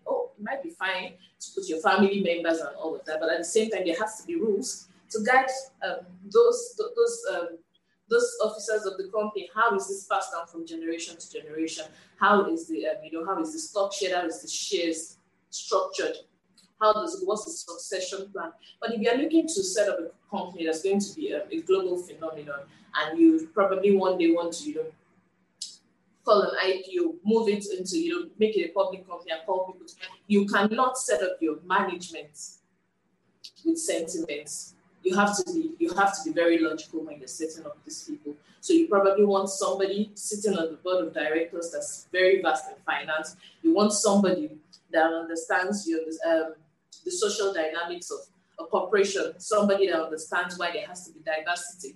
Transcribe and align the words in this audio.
oh, 0.08 0.32
it 0.38 0.44
might 0.44 0.64
be 0.64 0.70
fine 0.70 1.14
to 1.40 1.48
put 1.54 1.68
your 1.68 1.80
family 1.80 2.22
members 2.22 2.60
and 2.60 2.76
all 2.76 2.96
of 2.96 3.06
that, 3.06 3.20
but 3.20 3.30
at 3.30 3.38
the 3.38 3.44
same 3.44 3.70
time, 3.70 3.84
there 3.86 3.96
has 4.00 4.20
to 4.20 4.28
be 4.28 4.36
rules 4.36 4.88
to 5.12 5.24
guide 5.24 5.50
um, 5.84 6.06
those 6.32 6.80
those 6.96 7.26
um, 7.34 7.48
those 8.10 8.38
officers 8.44 8.86
of 8.86 8.98
the 8.98 9.10
company. 9.14 9.50
How 9.54 9.76
is 9.76 9.88
this 9.88 10.06
passed 10.06 10.32
down 10.32 10.48
from 10.48 10.66
generation 10.66 11.18
to 11.18 11.32
generation? 11.32 11.86
How 12.20 12.46
is 12.50 12.68
the 12.68 12.88
um, 12.88 12.96
you 13.04 13.12
know 13.12 13.26
how 13.26 13.40
is 13.42 13.54
the 13.54 13.60
stock 13.60 13.94
share? 13.94 14.20
How 14.20 14.26
is 14.26 14.42
the 14.42 14.48
shares 14.48 15.18
structured? 15.50 16.18
How 16.80 16.94
does 16.94 17.22
it, 17.22 17.26
what's 17.26 17.46
the 17.46 17.52
succession 17.52 18.30
plan? 18.32 18.52
But 18.82 18.94
if 18.94 19.02
you're 19.02 19.18
looking 19.18 19.48
to 19.48 19.64
set 19.64 19.90
up 19.90 20.00
a 20.00 20.12
company 20.30 20.66
that's 20.66 20.84
going 20.84 21.00
to 21.00 21.16
be 21.16 21.32
a, 21.32 21.48
a 21.50 21.62
global 21.62 21.98
phenomenon, 21.98 22.62
and 22.98 23.20
you 23.20 23.50
probably 23.54 23.96
one 23.96 24.18
day 24.18 24.32
want 24.32 24.54
to 24.54 24.70
you 24.70 24.76
know 24.76 24.86
call 26.26 26.42
an 26.42 26.50
IPO, 26.66 27.16
move 27.24 27.48
it 27.48 27.66
into, 27.78 28.00
you 28.00 28.10
know, 28.10 28.30
make 28.40 28.58
it 28.58 28.72
a 28.72 28.74
public 28.74 29.08
company 29.08 29.32
and 29.32 29.42
call 29.46 29.72
people. 29.72 29.88
You 30.28 30.46
cannot 30.48 30.98
set 30.98 31.22
up 31.22 31.38
your 31.40 31.58
management 31.66 32.36
with 33.64 33.80
sentiments. 33.80 34.74
You 35.04 35.16
have 35.16 35.38
to 35.38 35.54
be 35.54 35.72
you 35.78 35.94
have 35.94 36.16
to 36.18 36.24
be 36.26 36.34
very 36.34 36.58
logical 36.58 37.06
when 37.06 37.20
you're 37.20 37.28
setting 37.28 37.66
up 37.66 37.78
these 37.86 38.04
people. 38.04 38.36
So 38.60 38.74
you 38.74 38.88
probably 38.88 39.24
want 39.24 39.50
somebody 39.50 40.10
sitting 40.16 40.58
on 40.58 40.72
the 40.72 40.78
board 40.78 41.06
of 41.06 41.14
directors 41.14 41.70
that's 41.72 42.08
very 42.12 42.42
vast 42.42 42.72
in 42.72 42.76
finance. 42.84 43.36
You 43.62 43.76
want 43.76 43.94
somebody 43.94 44.50
that 44.92 45.14
understands 45.14 45.88
your 45.88 46.02
um, 46.28 46.56
the 47.04 47.12
social 47.12 47.54
dynamics 47.54 48.12
of 48.12 48.20
a 48.60 48.68
corporation, 48.68 49.34
somebody 49.38 49.88
that 49.88 50.02
understands 50.02 50.58
why 50.58 50.72
there 50.72 50.88
has 50.88 51.06
to 51.06 51.14
be 51.14 51.20
diversity 51.20 51.96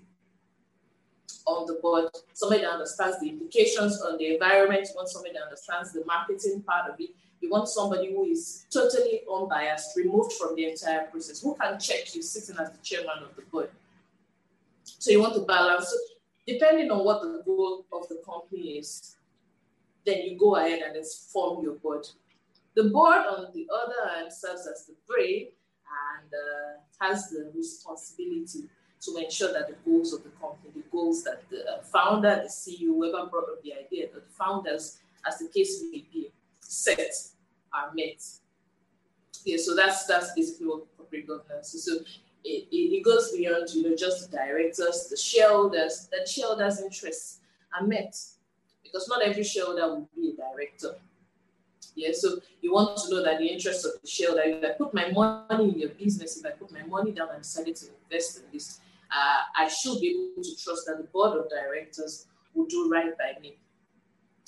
on 1.45 1.65
the 1.65 1.79
board, 1.81 2.05
somebody 2.33 2.61
that 2.61 2.71
understands 2.71 3.19
the 3.19 3.29
implications 3.29 4.01
on 4.01 4.17
the 4.17 4.33
environment, 4.33 4.87
you 4.87 4.95
want 4.95 5.09
somebody 5.09 5.33
that 5.33 5.43
understands 5.43 5.91
the 5.93 6.03
marketing 6.05 6.61
part 6.61 6.91
of 6.91 6.99
it. 6.99 7.09
You 7.41 7.49
want 7.49 7.69
somebody 7.69 8.11
who 8.11 8.25
is 8.25 8.65
totally 8.69 9.21
unbiased, 9.33 9.95
removed 9.95 10.33
from 10.33 10.55
the 10.55 10.69
entire 10.69 11.05
process, 11.05 11.41
who 11.41 11.55
can 11.55 11.79
check 11.79 12.13
you 12.13 12.21
sitting 12.21 12.59
as 12.59 12.71
the 12.71 12.77
chairman 12.83 13.23
of 13.23 13.35
the 13.35 13.43
board. 13.43 13.69
So 14.83 15.11
you 15.11 15.21
want 15.21 15.35
to 15.35 15.41
balance. 15.41 15.95
Depending 16.45 16.91
on 16.91 17.05
what 17.05 17.21
the 17.21 17.41
goal 17.45 17.85
of 17.93 18.09
the 18.09 18.21
company 18.25 18.79
is, 18.79 19.15
then 20.05 20.23
you 20.23 20.37
go 20.37 20.55
ahead 20.55 20.81
and 20.81 21.05
form 21.31 21.63
your 21.63 21.75
board. 21.75 22.07
The 22.75 22.85
board, 22.85 23.17
on 23.17 23.47
the 23.53 23.67
other 23.73 24.09
hand, 24.15 24.31
serves 24.31 24.67
as 24.67 24.85
the 24.85 24.95
brain 25.07 25.47
and 26.17 26.33
uh, 26.33 27.05
has 27.05 27.29
the 27.29 27.51
responsibility 27.55 28.69
to 29.01 29.17
ensure 29.17 29.53
that 29.53 29.67
the 29.67 29.75
goals 29.89 30.13
of 30.13 30.23
the 30.23 30.29
company, 30.41 30.71
the 30.75 30.83
goals 30.91 31.23
that 31.23 31.41
the 31.49 31.65
uh, 31.65 31.81
founder, 31.81 32.43
the 32.43 32.49
CEO, 32.49 32.87
whoever 32.87 33.27
brought 33.27 33.49
up 33.49 33.63
the 33.63 33.73
idea, 33.73 34.07
that 34.13 34.27
the 34.27 34.33
founders, 34.33 34.99
as 35.25 35.39
the 35.39 35.47
case 35.47 35.81
may 35.91 36.05
be, 36.11 36.31
set 36.59 36.99
are 37.73 37.91
met. 37.95 38.23
Yeah, 39.45 39.57
so 39.57 39.75
that's 39.75 40.05
that's 40.05 40.33
basically 40.33 40.67
what 40.67 40.97
corporate 40.97 41.27
governance 41.27 41.73
is. 41.73 41.85
So 41.85 41.95
it, 42.43 42.67
it, 42.71 42.75
it, 42.75 43.03
goes 43.03 43.31
beyond 43.31 43.69
you 43.69 43.89
know 43.89 43.95
just 43.95 44.29
the 44.29 44.37
directors, 44.37 45.07
the 45.09 45.17
shareholders, 45.17 46.09
the 46.11 46.27
shareholders' 46.29 46.81
interests 46.81 47.39
are 47.77 47.85
met. 47.85 48.15
Because 48.83 49.07
not 49.07 49.21
every 49.21 49.43
shareholder 49.43 49.87
will 49.87 50.09
be 50.15 50.31
a 50.31 50.35
director. 50.35 50.95
Yeah, 51.99 52.11
so 52.13 52.39
you 52.61 52.71
want 52.71 52.97
to 52.97 53.13
know 53.13 53.21
that 53.23 53.39
the 53.39 53.47
interests 53.47 53.83
of 53.83 53.91
the 54.01 54.07
shareholder, 54.07 54.43
if 54.45 54.63
I 54.63 54.71
put 54.71 54.93
my 54.93 55.11
money 55.11 55.65
in 55.73 55.79
your 55.79 55.89
business, 55.89 56.37
if 56.37 56.45
I 56.45 56.51
put 56.51 56.71
my 56.71 56.83
money 56.83 57.11
down 57.11 57.27
and 57.33 57.41
decided 57.41 57.75
to 57.75 57.87
invest 58.03 58.37
in 58.37 58.43
this, 58.53 58.79
uh, 59.11 59.41
I 59.57 59.67
should 59.67 59.99
be 59.99 60.31
able 60.31 60.41
to 60.41 60.63
trust 60.63 60.85
that 60.87 60.97
the 60.97 61.03
board 61.11 61.37
of 61.37 61.49
directors 61.49 62.27
will 62.53 62.67
do 62.67 62.89
right 62.89 63.11
by 63.17 63.37
me 63.41 63.57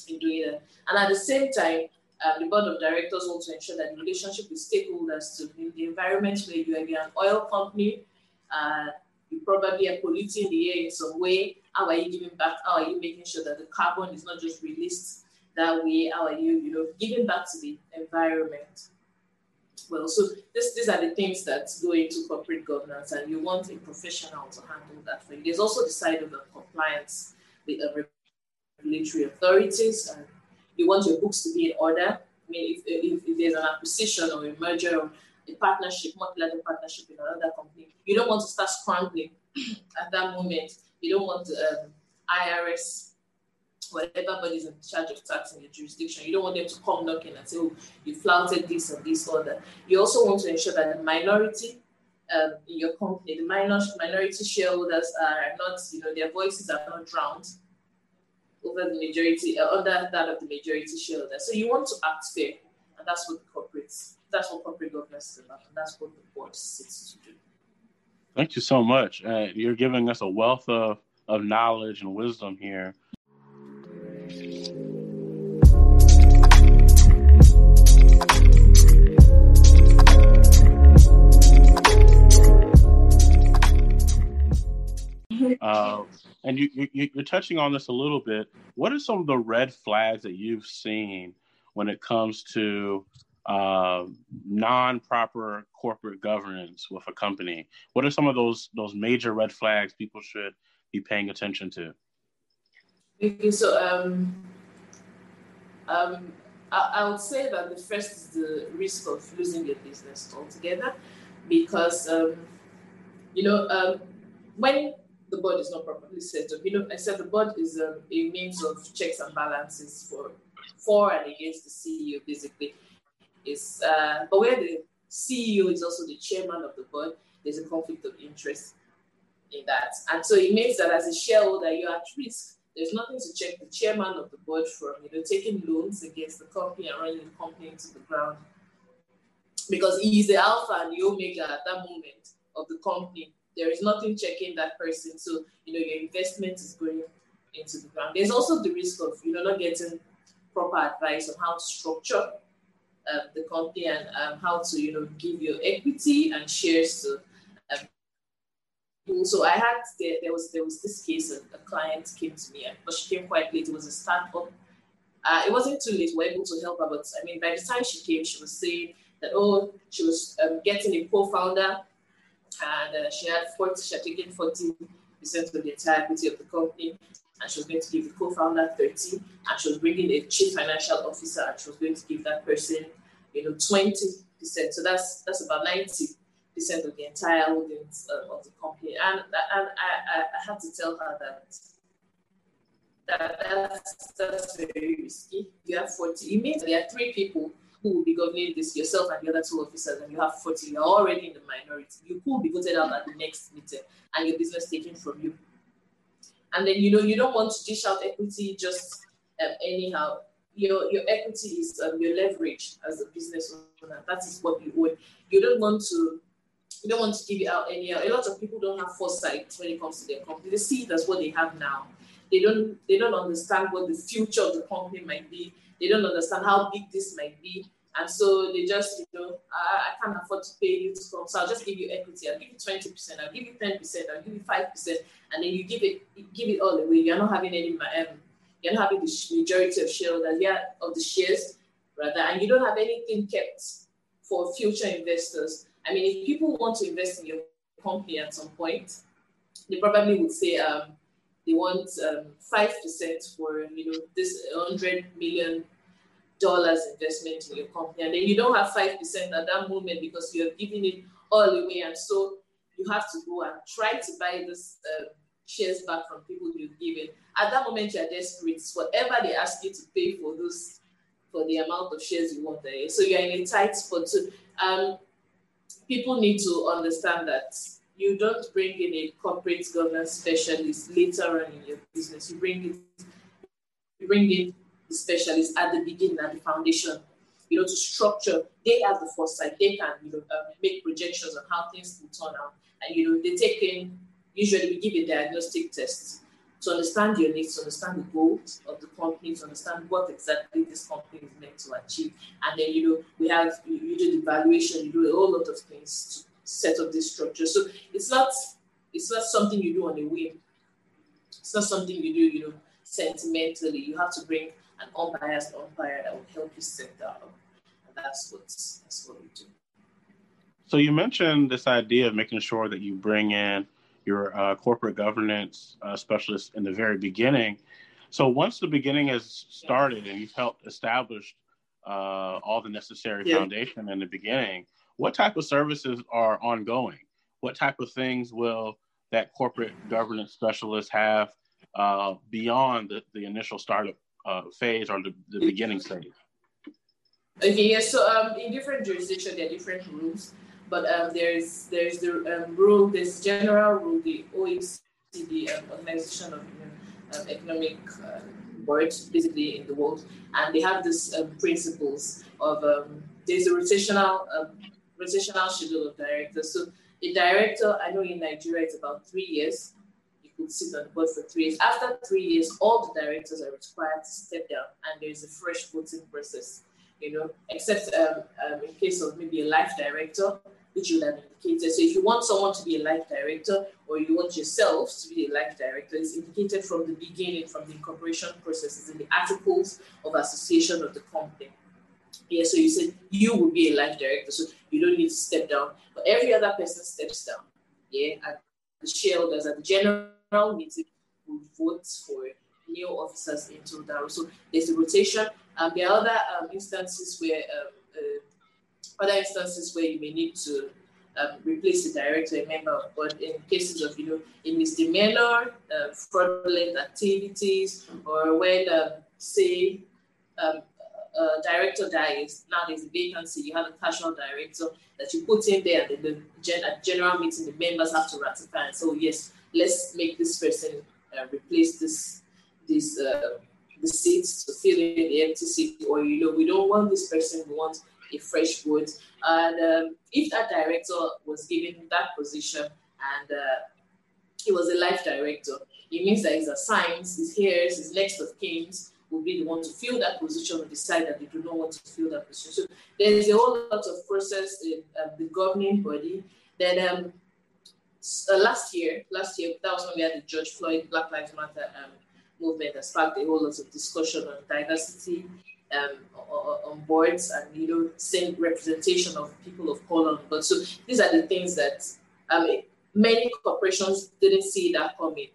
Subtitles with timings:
[0.07, 0.61] in doing that.
[0.87, 1.87] And at the same time,
[2.23, 5.73] uh, the board of directors want to ensure that the relationship with stakeholders to in
[5.75, 8.05] the environment where you are an oil company,
[8.49, 8.87] uh,
[9.29, 11.57] you probably are polluting the air in some way.
[11.73, 12.59] How are you giving back?
[12.63, 15.25] How are you making sure that the carbon is not just released
[15.61, 16.11] that way?
[16.11, 18.89] Are you, you know, giving back to the environment?
[19.91, 20.07] well.
[20.07, 20.23] So
[20.55, 24.45] this, these are the things that go into corporate governance, and you want a professional
[24.51, 25.43] to handle that for you.
[25.43, 27.33] There's also the side of the compliance
[27.67, 28.05] with the
[28.83, 30.25] regulatory authorities, and
[30.77, 32.17] you want your books to be in order.
[32.17, 35.11] I mean, if, if, if there's an acquisition or a merger or
[35.47, 39.31] a partnership, multi-level partnership in another company, you don't want to start scrambling
[40.01, 40.73] at that moment.
[41.01, 41.89] You don't want um,
[42.29, 43.10] IRS
[43.91, 46.25] whatever body's in charge of tax in your jurisdiction.
[46.25, 47.71] You don't want them to come knocking and say, oh,
[48.05, 49.61] you flouted this or this or that.
[49.87, 51.81] You also want to ensure that the minority
[52.33, 56.81] um, in your company, the minor, minority shareholders are not, you know, their voices are
[56.89, 57.47] not drowned
[58.63, 61.45] over the majority, uh, under that of the majority shareholders.
[61.47, 62.53] So you want to act fair,
[62.97, 66.21] and that's what the corporates, that's what corporate governance is about, and that's what the
[66.33, 67.35] board sits to do.
[68.35, 69.23] Thank you so much.
[69.25, 72.93] Uh, you're giving us a wealth of, of knowledge and wisdom here
[85.61, 86.03] uh,
[86.43, 88.47] and you, you, you're touching on this a little bit.
[88.75, 91.33] What are some of the red flags that you've seen
[91.73, 93.05] when it comes to
[93.45, 94.05] uh,
[94.45, 97.67] non-proper corporate governance with a company?
[97.93, 100.53] What are some of those those major red flags people should
[100.91, 101.93] be paying attention to?
[103.51, 104.35] So um,
[105.87, 106.33] um,
[106.71, 110.93] I, I, would say that the first is the risk of losing your business altogether,
[111.47, 112.35] because um,
[113.35, 114.01] you know um,
[114.57, 114.93] when
[115.31, 118.01] the board is not properly set up, you know, I said the board is um,
[118.11, 120.31] a means of checks and balances for
[120.77, 122.75] for and against the CEO, basically.
[123.45, 127.13] Is uh, but where the CEO is also the chairman of the board,
[127.43, 128.75] there's a conflict of interest
[129.51, 133.19] in that, and so it means that as a shareholder, you're at risk there's nothing
[133.19, 136.87] to check the chairman of the board from, you know, taking loans against the company
[136.87, 138.37] and running the company into the ground.
[139.69, 143.33] Because he is the alpha and the omega at that moment of the company.
[143.57, 145.17] There is nothing checking that person.
[145.17, 147.03] So, you know, your investment is going
[147.53, 148.11] into the ground.
[148.15, 149.99] There's also the risk of, you know, not getting
[150.53, 152.31] proper advice on how to structure
[153.11, 157.19] um, the company and um, how to, you know, give your equity and shares to
[159.23, 162.53] so I had there, there was there was this case a, a client came to
[162.53, 163.67] me, but she came quite late.
[163.67, 164.51] It was a startup.
[165.23, 166.11] Uh, it wasn't too late.
[166.15, 168.41] We were able to help her, but I mean, by the time she came, she
[168.41, 171.77] was saying that oh, she was um, getting a co-founder,
[172.61, 173.81] and uh, she had forty.
[173.81, 174.73] She had taken forty
[175.19, 176.97] percent of the entire equity of the company,
[177.41, 180.53] and she was going to give the co-founder thirty, and she was bringing a chief
[180.53, 182.85] financial officer, and she was going to give that person,
[183.33, 184.07] you know, twenty
[184.39, 184.73] percent.
[184.73, 186.07] So that's that's about ninety
[186.55, 188.95] percent of the entire holdings uh, of the company.
[189.01, 191.43] And, and I, I, I, had to tell her that,
[193.07, 195.47] that that's, that's very risky.
[195.65, 199.09] You have 40, it means there are three people who will be governing this, yourself
[199.11, 201.97] and the other two officers, and you have 40, you're already in the minority.
[202.05, 203.79] You could be voted out at the next meeting
[204.15, 205.33] and your business taken from you.
[206.53, 209.05] And then, you know, you don't want to dish out equity just
[209.41, 210.17] um, anyhow.
[210.53, 214.03] Your your equity is um, your leverage as a business owner.
[214.05, 214.97] That is what you own.
[215.29, 216.19] You don't want to
[216.83, 218.01] you don't want to give it out anyhow.
[218.03, 220.49] A lot of people don't have foresight when it comes to their company.
[220.49, 221.87] They see it as what they have now.
[222.29, 225.53] They don't they don't understand what the future of the company might be.
[225.81, 227.65] They don't understand how big this might be.
[227.97, 231.27] And so they just, you know, I, I can't afford to pay you to come.
[231.27, 232.29] So I'll just give you equity.
[232.29, 234.87] I'll give you 20%, I'll give you 10%, I'll give you 5%,
[235.33, 236.01] and then you give it
[236.33, 236.97] give it all away.
[236.97, 238.17] You're not having any um,
[238.61, 241.57] you're not having the majority of shareholders, yeah, of the shares,
[241.97, 243.61] rather, and you don't have anything kept
[244.21, 245.65] for future investors.
[245.85, 247.39] I mean, if people want to invest in your
[247.83, 248.93] company at some point,
[249.69, 250.93] they probably would say um,
[251.45, 255.63] they want um, 5% for, you know, this 100 million
[256.41, 258.03] dollars investment in your company.
[258.03, 261.49] And then you don't have 5% at that moment because you have given it all
[261.49, 261.83] away.
[261.85, 262.37] And so
[262.77, 265.05] you have to go and try to buy this uh,
[265.45, 267.13] shares back from people you've given.
[267.37, 268.61] At that moment, you're desperate.
[268.73, 270.79] Whatever they ask you to pay for those,
[271.31, 272.89] for the amount of shares you want there.
[272.89, 274.07] So you're in a tight spot.
[274.07, 274.19] So
[274.61, 274.97] um,
[275.87, 277.53] people need to understand that
[277.95, 282.31] you don't bring in a corporate governance specialist later on in your business.
[282.31, 283.05] You bring it,
[283.99, 284.53] you bring in
[284.91, 286.99] the specialist at the beginning, at the foundation,
[287.49, 288.43] you know, to structure.
[288.65, 289.57] They have the foresight.
[289.59, 292.53] They can, you know, um, make projections on how things will turn out.
[292.81, 293.97] And, you know, they take in,
[294.33, 296.21] usually we give a diagnostic test
[296.61, 300.63] to understand your needs, to understand the goals of the company, to understand what exactly
[300.63, 302.13] this company is meant to achieve.
[302.43, 305.31] And then, you know, we have, you, you do the valuation, you do a whole
[305.31, 307.45] lot of things to set up this structure.
[307.45, 308.31] So it's not,
[308.93, 310.33] it's not something you do on a whim.
[311.39, 313.79] It's not something you do, you know, sentimentally.
[313.79, 314.49] You have to bring
[314.81, 317.33] an unbiased umpire that will help you set that up.
[317.87, 319.45] And that's what that's what we do.
[320.67, 323.67] So you mentioned this idea of making sure that you bring in
[324.05, 327.57] your uh, corporate governance uh, specialist in the very beginning.
[328.09, 331.35] So once the beginning has started and you've helped establish
[331.85, 333.37] uh, all the necessary yeah.
[333.37, 334.65] foundation in the beginning,
[334.97, 336.99] what type of services are ongoing?
[337.41, 338.77] What type of things will
[339.11, 341.29] that corporate governance specialist have
[341.75, 346.07] uh, beyond the, the initial startup uh, phase or the, the beginning stage?
[347.37, 347.79] Okay, yeah.
[347.79, 350.33] So um, in different jurisdictions, there are different rules,
[350.69, 356.39] but um, there's there's the um, rule, this general rule, the OECD, um, Organization of
[356.39, 358.21] um, Economic um,
[358.59, 360.05] Boards, basically in the world,
[360.35, 364.51] and they have this um, principles of um, there's a rotational um,
[365.01, 366.53] rotational schedule of directors.
[366.53, 366.67] So
[367.03, 369.73] a director, I know in Nigeria it's about three years
[370.41, 371.57] could sit on the board for three years.
[371.61, 375.27] After three years, all the directors are required to step down, and there is a
[375.27, 376.63] fresh voting process.
[376.99, 380.39] You know, except um, um, in case of maybe a life director,
[380.73, 381.73] which you have indicated.
[381.73, 385.09] So if you want someone to be a life director, or you want yourself to
[385.09, 389.07] be a life director, it's indicated from the beginning, from the incorporation processes in the
[389.11, 391.49] articles of association of the company.
[392.29, 395.13] Yeah, so you said you will be a life director, so you don't need to
[395.13, 397.43] step down, but every other person steps down.
[397.89, 398.41] Yeah, at
[398.79, 400.85] the shareholders, at the general general meeting
[401.27, 402.23] will vote for
[402.67, 404.09] new officers into that.
[404.11, 405.27] So there's a rotation.
[405.57, 410.35] Um, there are other um, instances where um, uh, other instances where you may need
[410.37, 410.69] to
[411.17, 415.93] um, replace the director, a member, but in cases of you know a misdemeanor, uh,
[415.93, 419.81] fraudulent activities, or when um, say
[420.37, 420.61] um,
[421.19, 424.67] a director dies, now there's a vacancy, you have a casual director
[424.97, 428.17] that you put in there, and then the gen- general meeting the members have to
[428.23, 428.67] ratify.
[428.67, 430.81] And so yes, let's make this person
[431.17, 432.21] uh, replace this
[432.67, 433.39] this uh,
[433.81, 437.09] the seats to fill in the empty seat, or you know, we don't want this
[437.09, 437.79] person, we want
[438.13, 438.91] a fresh vote.
[439.23, 440.93] And um, if that director
[441.25, 443.59] was given that position and uh,
[444.43, 445.53] he was a life director,
[445.91, 448.69] it means that his assigns, his heirs, his next of kin
[449.09, 451.71] will be the one to fill that position or decide that they do not want
[451.73, 452.53] to fill that position.
[452.53, 452.63] So
[452.97, 456.23] there's a whole lot of process in uh, the governing body
[456.59, 457.11] that um,
[458.31, 461.33] uh, last year, last year, that was when we had the George Floyd Black Lives
[461.35, 461.91] Matter um,
[462.39, 465.25] movement that sparked a whole lot of discussion on diversity
[465.71, 465.97] um,
[466.65, 470.47] on boards and you know same representation of people of color boards.
[470.47, 470.55] So
[470.87, 471.87] these are the things that
[472.29, 472.47] um,
[472.93, 475.29] many corporations didn't see that coming.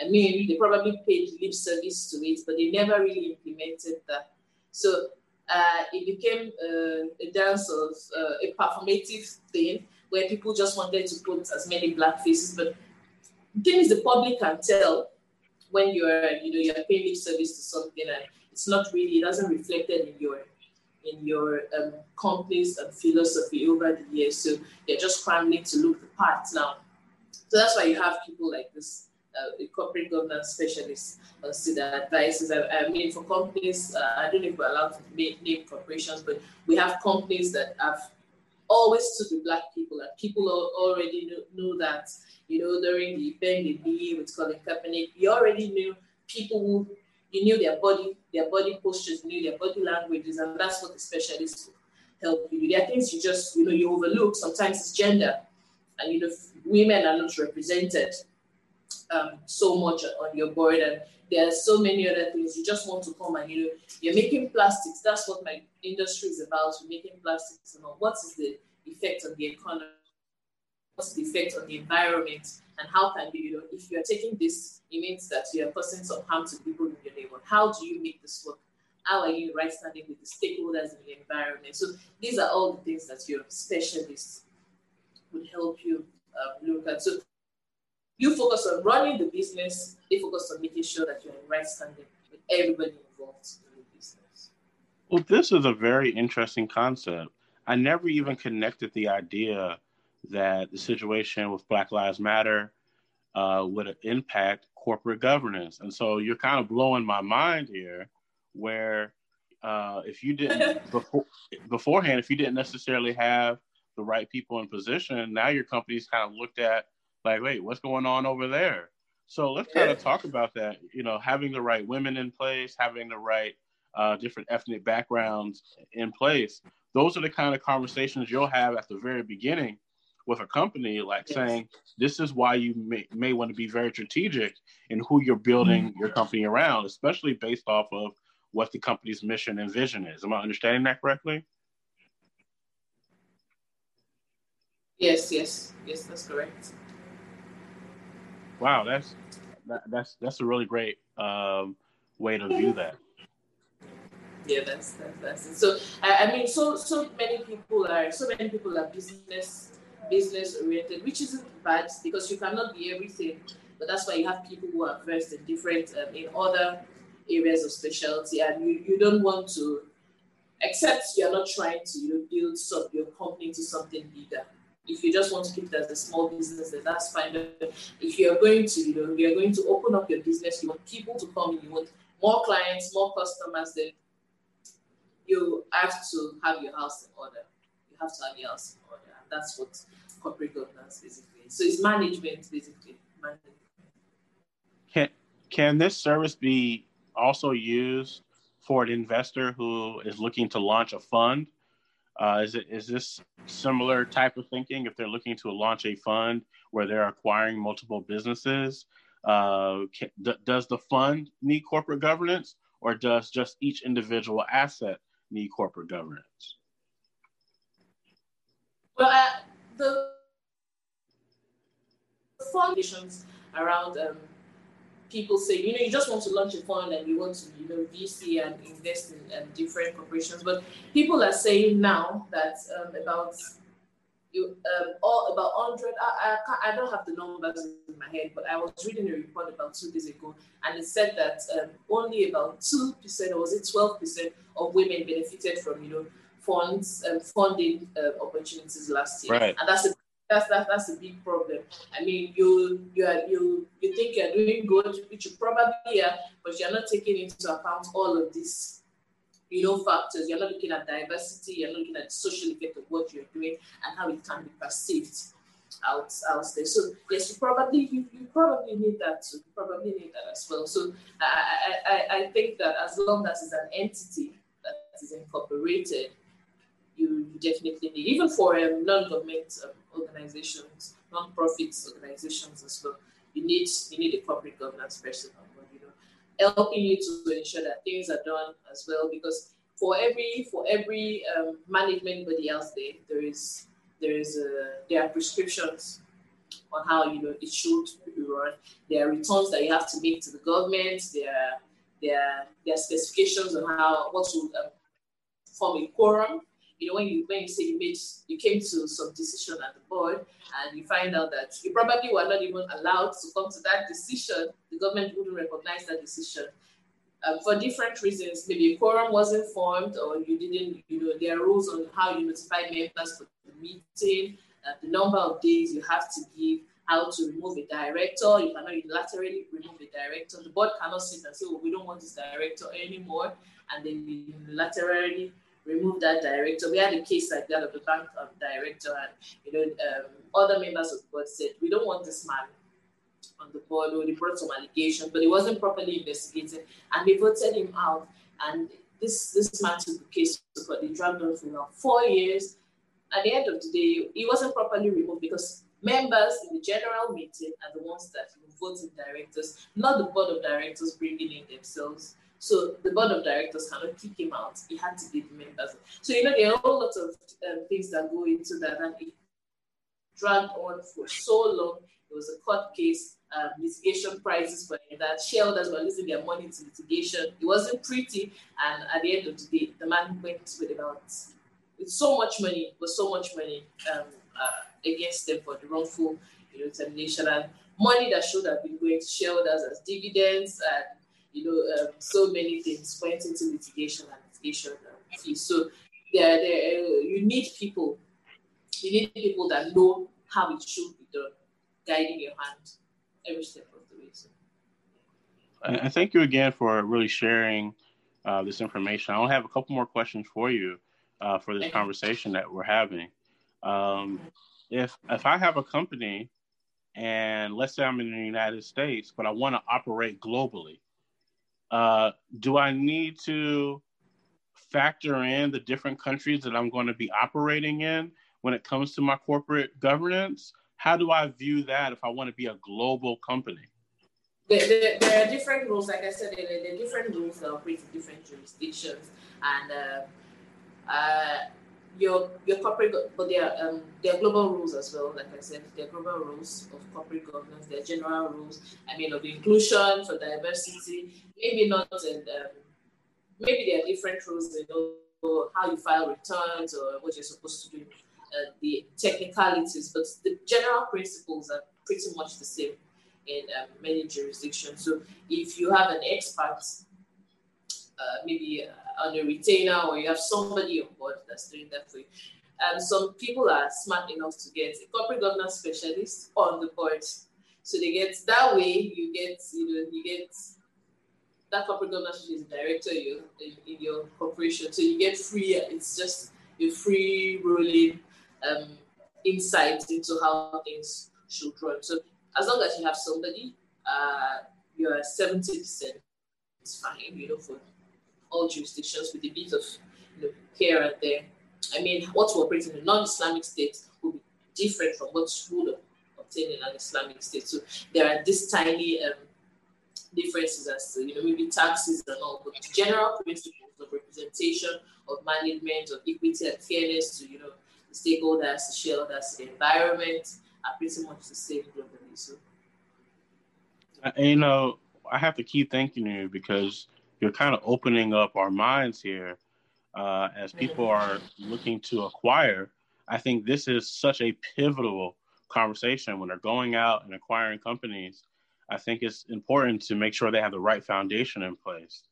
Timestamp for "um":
21.78-21.92, 22.78-22.90, 59.10-59.32, 86.34-86.68, 151.18-151.76, 165.96-166.14, 223.98-224.16, 229.36-229.48, 232.78-232.94, 234.78-234.94, 241.58-241.70, 247.10-247.20, 278.56-278.84, 279.64-279.70, 291.36-291.58, 304.56-304.70, 317.26-317.38, 338.20-338.28, 339.64-340.04, 367.48-367.66, 373.36-373.50, 383.92-384.04, 391.84-391.92, 413.62-414.20, 443.68-443.82, 452.28-452.52, 463.58-463.68, 472.64-472.80, 488.48-488.78, 509.02-509.12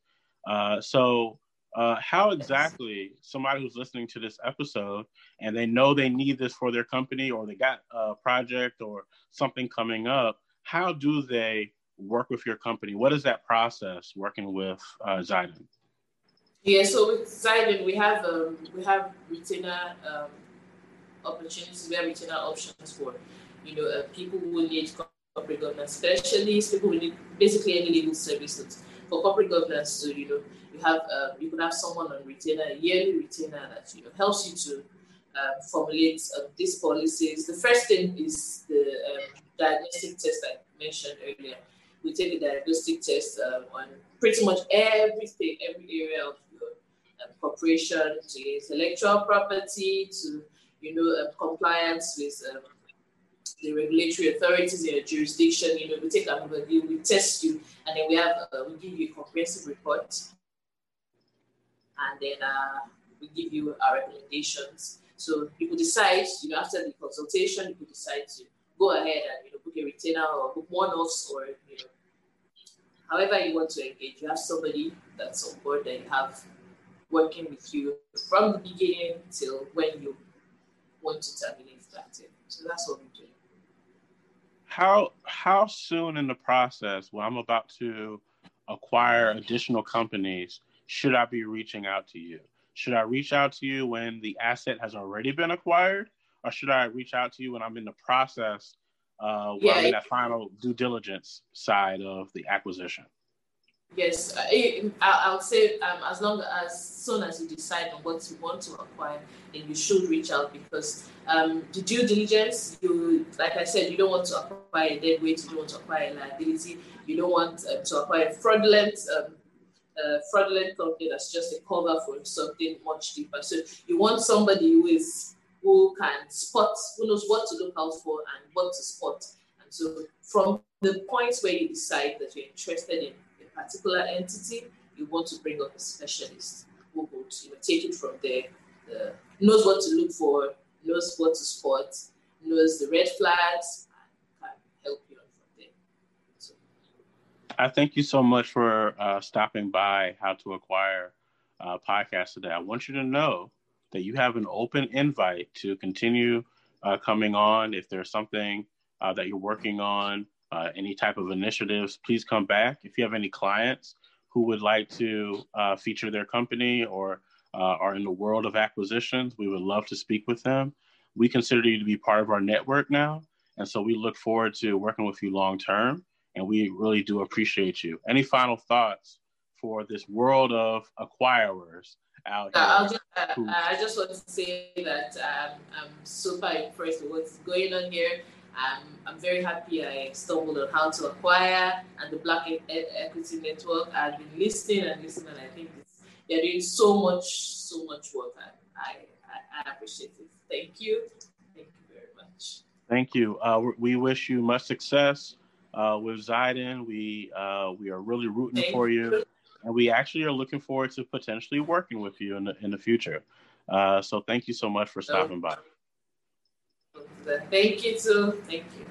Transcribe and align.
Uh, 0.47 0.79
so, 0.79 1.39
uh, 1.75 1.97
how 1.99 2.31
exactly 2.31 3.11
somebody 3.21 3.61
who's 3.61 3.75
listening 3.75 4.07
to 4.07 4.17
this 4.17 4.39
episode 4.45 5.05
and 5.41 5.53
they 5.53 5.65
know 5.65 5.93
they 5.93 6.07
need 6.07 6.37
this 6.37 6.53
for 6.53 6.71
their 6.71 6.85
company 6.85 7.29
or 7.29 7.45
they 7.45 7.55
got 7.55 7.81
a 7.91 8.15
project 8.15 8.81
or 8.81 9.03
something 9.31 9.67
coming 9.67 10.07
up, 10.07 10.39
how 10.63 10.93
do 10.93 11.21
they 11.21 11.73
work 11.97 12.29
with 12.29 12.45
your 12.45 12.57
company? 12.57 12.95
What 12.95 13.13
is 13.13 13.23
that 13.23 13.45
process 13.45 14.13
working 14.15 14.53
with 14.53 14.79
uh, 15.05 15.17
Zyden? 15.17 15.63
Yeah, 16.63 16.83
so 16.83 17.07
with 17.07 17.27
Zyden, 17.27 17.85
we 17.85 17.95
have 17.95 18.25
um, 18.25 18.57
we 18.75 18.83
have 18.83 19.11
retainer 19.29 19.95
um, 20.07 20.29
opportunities. 21.23 21.87
We 21.89 21.95
have 21.95 22.05
retainer 22.05 22.33
options 22.33 22.91
for 22.91 23.13
you 23.65 23.75
know 23.75 23.87
uh, 23.87 24.03
people 24.13 24.39
who 24.39 24.67
need 24.67 24.91
corporate 25.33 25.61
governance 25.61 25.93
specialists, 25.93 26.73
people 26.73 26.89
who 26.89 26.99
need 26.99 27.15
basically 27.39 27.79
any 27.79 27.89
legal 27.89 28.15
services 28.15 28.83
for 29.09 29.21
corporate 29.21 29.49
governance. 29.49 29.91
So 29.91 30.07
you 30.07 30.27
know 30.27 30.39
you 30.73 30.79
have 30.83 31.01
uh, 31.01 31.29
you 31.39 31.49
can 31.49 31.59
have 31.59 31.73
someone 31.73 32.11
on 32.11 32.25
retainer, 32.25 32.63
a 32.71 32.75
yearly 32.75 33.19
retainer 33.19 33.69
that 33.73 33.93
you 33.95 34.03
know 34.03 34.09
helps 34.17 34.49
you 34.49 34.55
to 34.73 34.83
uh, 35.39 35.61
formulate 35.71 36.21
uh, 36.35 36.47
these 36.57 36.75
policies. 36.75 37.45
The 37.45 37.53
first 37.53 37.87
thing 37.87 38.17
is 38.17 38.65
the 38.67 38.81
um, 38.81 39.21
diagnostic 39.59 40.17
test 40.17 40.45
I 40.49 40.83
mentioned 40.83 41.17
earlier 41.23 41.55
we 42.05 42.13
take 42.13 42.33
a 42.33 42.39
diagnostic 42.39 43.01
test 43.01 43.39
um, 43.39 43.65
on 43.73 43.87
pretty 44.19 44.45
much 44.45 44.59
everything, 44.71 45.57
every 45.67 46.01
area 46.03 46.23
of 46.29 46.35
your 46.53 46.69
um, 47.23 47.31
corporation, 47.41 48.19
to 48.27 48.55
intellectual 48.55 49.21
property, 49.21 50.09
to 50.21 50.43
you 50.81 50.93
know 50.95 51.25
um, 51.25 51.33
compliance 51.37 52.15
with 52.17 52.41
um, 52.53 52.61
the 53.61 53.73
regulatory 53.73 54.35
authorities 54.35 54.85
in 54.85 54.95
your 54.95 55.03
jurisdiction. 55.03 55.77
You 55.79 55.89
know, 55.89 55.95
we 56.01 56.09
take 56.09 56.27
an 56.27 56.47
overview, 56.47 56.87
we 56.87 56.97
test 56.99 57.43
you, 57.43 57.59
and 57.87 57.97
then 57.97 58.05
we 58.07 58.15
have 58.15 58.35
uh, 58.53 58.63
we 58.69 58.75
give 58.75 58.97
you 58.99 59.09
a 59.09 59.15
comprehensive 59.15 59.67
report, 59.67 60.21
and 61.97 62.19
then 62.21 62.47
uh, 62.47 62.87
we 63.19 63.29
give 63.29 63.51
you 63.51 63.75
our 63.85 63.97
recommendations. 63.97 64.99
So 65.17 65.49
you 65.57 65.69
could 65.69 65.77
decide, 65.79 66.25
you 66.43 66.49
know, 66.49 66.59
after 66.59 66.83
the 66.83 66.93
consultation, 67.01 67.69
you 67.69 67.75
could 67.75 67.87
decide 67.87 68.27
to 68.37 68.43
go 68.77 68.91
ahead 68.91 69.23
and 69.31 69.45
you 69.45 69.51
know 69.51 69.59
book 69.63 69.73
a 69.77 69.83
retainer 69.83 70.25
or 70.25 70.53
book 70.53 70.65
one-offs 70.69 71.31
or 71.33 71.45
you 71.45 71.77
know 71.79 71.85
however 73.09 73.39
you 73.39 73.55
want 73.55 73.69
to 73.71 73.81
engage, 73.91 74.21
you 74.21 74.27
have 74.27 74.39
somebody 74.39 74.93
that's 75.17 75.53
on 75.53 75.59
board 75.61 75.85
that 75.85 75.99
you 75.99 76.05
have 76.09 76.39
working 77.11 77.47
with 77.49 77.73
you 77.73 77.95
from 78.29 78.53
the 78.53 78.57
beginning 78.57 79.13
till 79.31 79.67
when 79.73 80.01
you 80.01 80.15
want 81.01 81.21
to 81.21 81.39
terminate 81.39 81.81
that. 81.93 82.19
So 82.47 82.63
that's 82.67 82.89
what 82.89 82.99
we 82.99 83.05
do. 83.17 83.27
how 84.65 85.13
how 85.23 85.67
soon 85.67 86.17
in 86.17 86.27
the 86.27 86.35
process 86.35 87.09
when 87.11 87.25
I'm 87.25 87.37
about 87.37 87.69
to 87.79 88.21
acquire 88.67 89.31
additional 89.31 89.83
companies 89.83 90.61
should 90.87 91.15
I 91.15 91.25
be 91.25 91.43
reaching 91.45 91.85
out 91.85 92.07
to 92.09 92.19
you? 92.19 92.39
Should 92.73 92.93
I 92.93 93.01
reach 93.01 93.31
out 93.33 93.53
to 93.53 93.65
you 93.65 93.87
when 93.87 94.19
the 94.21 94.37
asset 94.41 94.77
has 94.81 94.95
already 94.95 95.31
been 95.31 95.51
acquired, 95.51 96.09
or 96.43 96.51
should 96.51 96.69
I 96.69 96.85
reach 96.85 97.13
out 97.13 97.31
to 97.33 97.43
you 97.43 97.53
when 97.53 97.61
I'm 97.61 97.77
in 97.77 97.85
the 97.85 97.93
process 98.03 98.75
uh, 99.19 99.53
where 99.53 99.75
yeah, 99.75 99.79
in 99.79 99.91
that 99.91 100.05
final 100.05 100.49
due 100.61 100.73
diligence 100.73 101.41
side 101.53 102.01
of 102.01 102.31
the 102.33 102.45
acquisition? 102.47 103.05
Yes, 103.95 104.35
I, 104.37 104.91
I 105.01 105.33
would 105.33 105.43
say 105.43 105.79
um, 105.79 105.99
as 106.09 106.19
long 106.19 106.43
as 106.63 107.05
soon 107.05 107.23
as 107.23 107.39
you 107.39 107.47
decide 107.47 107.91
on 107.93 108.01
what 108.03 108.29
you 108.29 108.37
want 108.41 108.61
to 108.63 108.73
acquire, 108.73 109.21
then 109.53 109.63
you 109.69 109.75
should 109.75 110.09
reach 110.09 110.31
out 110.31 110.51
because 110.51 111.07
um, 111.27 111.63
the 111.71 111.81
due 111.81 112.05
diligence, 112.05 112.77
you 112.81 113.25
like 113.39 113.55
I 113.55 113.63
said, 113.63 113.89
you 113.91 113.97
don't 113.97 114.09
want 114.09 114.25
to 114.25 114.39
acquire 114.39 114.89
a 114.89 114.99
dead 114.99 115.23
weight, 115.23 115.41
you 115.43 115.49
don't 115.49 115.59
want 115.59 115.69
to 115.69 115.77
acquire 115.77 116.11
a 116.11 116.13
liability, 116.13 116.79
you 117.05 117.15
don't 117.15 117.31
want 117.31 117.63
uh, 117.65 117.83
to 117.83 117.97
acquire 118.01 118.31
fraudulent. 118.31 118.99
Um, 119.17 119.35
uh, 119.95 120.19
fraudulent 120.29 120.75
company 120.75 121.07
that's 121.09 121.31
just 121.31 121.53
a 121.53 121.59
cover 121.65 121.97
for 122.05 122.17
something 122.23 122.75
much 122.83 123.13
deeper. 123.13 123.37
So 123.41 123.55
you 123.87 123.97
want 123.97 124.19
somebody 124.19 124.73
who 124.73 124.87
is 124.87 125.34
who 125.65 125.95
can 125.99 126.29
spot, 126.29 126.77
who 126.95 127.07
knows 127.07 127.25
what 127.25 127.49
to 127.49 127.55
look 127.57 127.73
out 127.77 127.95
for 128.03 128.19
and 128.19 128.45
what 128.53 128.71
to 128.71 128.83
spot. 128.83 129.25
And 129.59 129.73
so 129.73 130.03
from 130.21 130.61
the 130.81 131.03
points 131.09 131.43
where 131.43 131.53
you 131.53 131.69
decide 131.69 132.17
that 132.19 132.35
you're 132.35 132.45
interested 132.45 133.03
in 133.03 133.13
a 133.41 133.59
particular 133.59 134.01
entity, 134.01 134.67
you 134.95 135.07
want 135.07 135.25
to 135.27 135.41
bring 135.41 135.59
up 135.63 135.75
a 135.75 135.79
specialist 135.79 136.67
who 136.93 137.09
would 137.11 137.33
you 137.43 137.49
know, 137.49 137.55
take 137.63 137.83
it 137.83 137.95
from 137.95 138.11
there, 138.21 138.43
knows 139.39 139.65
what 139.65 139.81
to 139.81 139.95
look 139.95 140.11
for, 140.11 140.53
knows 140.83 141.15
what 141.17 141.33
to 141.33 141.43
spot, 141.43 141.97
knows 142.45 142.77
the 142.77 142.87
red 142.91 143.09
flags, 143.17 143.87
and 144.43 144.51
can 144.51 144.91
help 144.91 145.01
you 145.09 145.17
on 145.17 145.23
from 145.23 145.47
there. 145.57 145.67
So. 146.37 146.53
I 147.57 147.69
thank 147.69 147.95
you 147.95 148.03
so 148.03 148.21
much 148.21 148.51
for 148.51 148.93
uh, 149.01 149.19
stopping 149.19 149.71
by 149.71 150.15
How 150.21 150.33
to 150.35 150.53
Acquire 150.53 151.13
uh, 151.59 151.79
podcast 151.89 152.33
today. 152.33 152.49
I 152.49 152.59
want 152.59 152.87
you 152.87 152.93
to 152.93 153.03
know 153.03 153.51
that 153.95 154.03
you 154.03 154.13
have 154.13 154.35
an 154.35 154.45
open 154.49 154.89
invite 154.91 155.47
to 155.53 155.77
continue 155.77 156.43
uh, 156.83 156.97
coming 156.97 157.33
on. 157.33 157.73
If 157.73 157.87
there's 157.87 158.11
something 158.11 158.65
uh, 158.99 159.13
that 159.13 159.29
you're 159.29 159.37
working 159.37 159.79
on, 159.79 160.25
uh, 160.51 160.67
any 160.75 160.93
type 160.93 161.17
of 161.17 161.31
initiatives, 161.31 161.97
please 162.05 162.25
come 162.25 162.45
back. 162.45 162.79
If 162.83 162.97
you 162.97 163.05
have 163.05 163.13
any 163.13 163.29
clients 163.29 163.95
who 164.33 164.41
would 164.47 164.61
like 164.61 164.89
to 164.97 165.41
uh, 165.53 165.77
feature 165.77 166.11
their 166.11 166.25
company 166.25 166.83
or 166.83 167.21
uh, 167.53 167.77
are 167.79 167.95
in 167.95 168.03
the 168.03 168.11
world 168.11 168.45
of 168.45 168.57
acquisitions, 168.57 169.35
we 169.37 169.47
would 169.47 169.61
love 169.61 169.85
to 169.85 169.95
speak 169.95 170.25
with 170.27 170.43
them. 170.43 170.73
We 171.15 171.29
consider 171.29 171.65
you 171.65 171.79
to 171.79 171.85
be 171.85 171.95
part 171.95 172.19
of 172.19 172.29
our 172.29 172.41
network 172.41 172.91
now. 172.91 173.21
And 173.57 173.65
so 173.65 173.81
we 173.81 173.95
look 173.95 174.17
forward 174.17 174.55
to 174.55 174.77
working 174.77 175.05
with 175.05 175.23
you 175.23 175.33
long 175.33 175.57
term. 175.57 176.03
And 176.35 176.45
we 176.45 176.69
really 176.77 177.01
do 177.01 177.21
appreciate 177.21 177.81
you. 177.81 178.01
Any 178.09 178.23
final 178.23 178.57
thoughts 178.57 179.19
for 179.61 179.85
this 179.85 180.09
world 180.09 180.51
of 180.51 180.83
acquirers 180.99 181.95
out 182.25 182.55
here? 182.55 182.89
Just, 182.89 183.37
uh, 183.37 183.43
I 183.47 183.75
just 183.79 183.97
want 183.97 184.09
to 184.11 184.21
say 184.31 184.71
that 184.83 185.15
um, 185.17 185.59
I'm 185.79 185.89
super 186.03 186.47
impressed 186.47 187.03
with 187.03 187.11
what's 187.11 187.37
going 187.39 187.73
on 187.73 187.91
here. 187.91 188.21
Um, 188.55 188.83
I'm 189.05 189.19
very 189.19 189.43
happy 189.43 189.85
I 189.85 190.11
stumbled 190.13 190.57
on 190.57 190.69
how 190.71 190.89
to 190.89 191.07
acquire 191.07 191.83
and 191.99 192.11
the 192.11 192.17
Black 192.17 192.47
e- 192.47 192.61
Equity 192.69 193.37
Network. 193.41 193.93
I've 193.93 194.17
been 194.17 194.31
listening 194.37 194.85
and 194.85 195.01
listening, 195.01 195.33
and 195.33 195.39
I 195.39 195.47
think 195.53 195.69
they're 196.29 196.41
doing 196.41 196.61
so 196.61 197.01
much, 197.01 197.25
so 197.25 197.83
much 197.85 198.07
work. 198.15 198.33
I, 198.37 198.51
I, 198.77 199.67
I 199.67 199.71
appreciate 199.71 200.11
it. 200.19 200.27
Thank 200.49 200.79
you. 200.79 201.01
Thank 201.53 201.67
you 201.67 201.93
very 201.93 202.07
much. 202.15 202.61
Thank 202.89 203.13
you. 203.13 203.37
Uh, 203.39 203.61
we 203.77 203.95
wish 203.97 204.29
you 204.29 204.41
much 204.41 204.63
success 204.63 205.35
uh, 205.73 205.99
with 206.01 206.25
Zyden. 206.25 206.85
We 206.85 207.31
uh, 207.35 207.73
we 207.77 207.89
are 207.89 208.01
really 208.01 208.27
rooting 208.27 208.61
thank 208.61 208.73
for 208.73 208.89
you. 208.89 209.11
you. 209.11 209.25
And 209.65 209.73
we 209.73 209.89
actually 209.89 210.23
are 210.23 210.31
looking 210.31 210.61
forward 210.61 210.91
to 210.91 211.03
potentially 211.03 211.59
working 211.59 211.99
with 211.99 212.21
you 212.21 212.37
in 212.37 212.45
the 212.45 212.55
in 212.61 212.71
the 212.71 212.77
future. 212.77 213.23
Uh, 213.67 214.01
so 214.01 214.21
thank 214.21 214.47
you 214.47 214.53
so 214.53 214.69
much 214.69 214.89
for 214.89 215.01
stopping 215.01 215.41
by. 215.41 215.57
Thank 217.49 217.83
you 217.83 217.97
too. 217.97 218.41
Thank 218.47 218.63
you. 218.79 218.85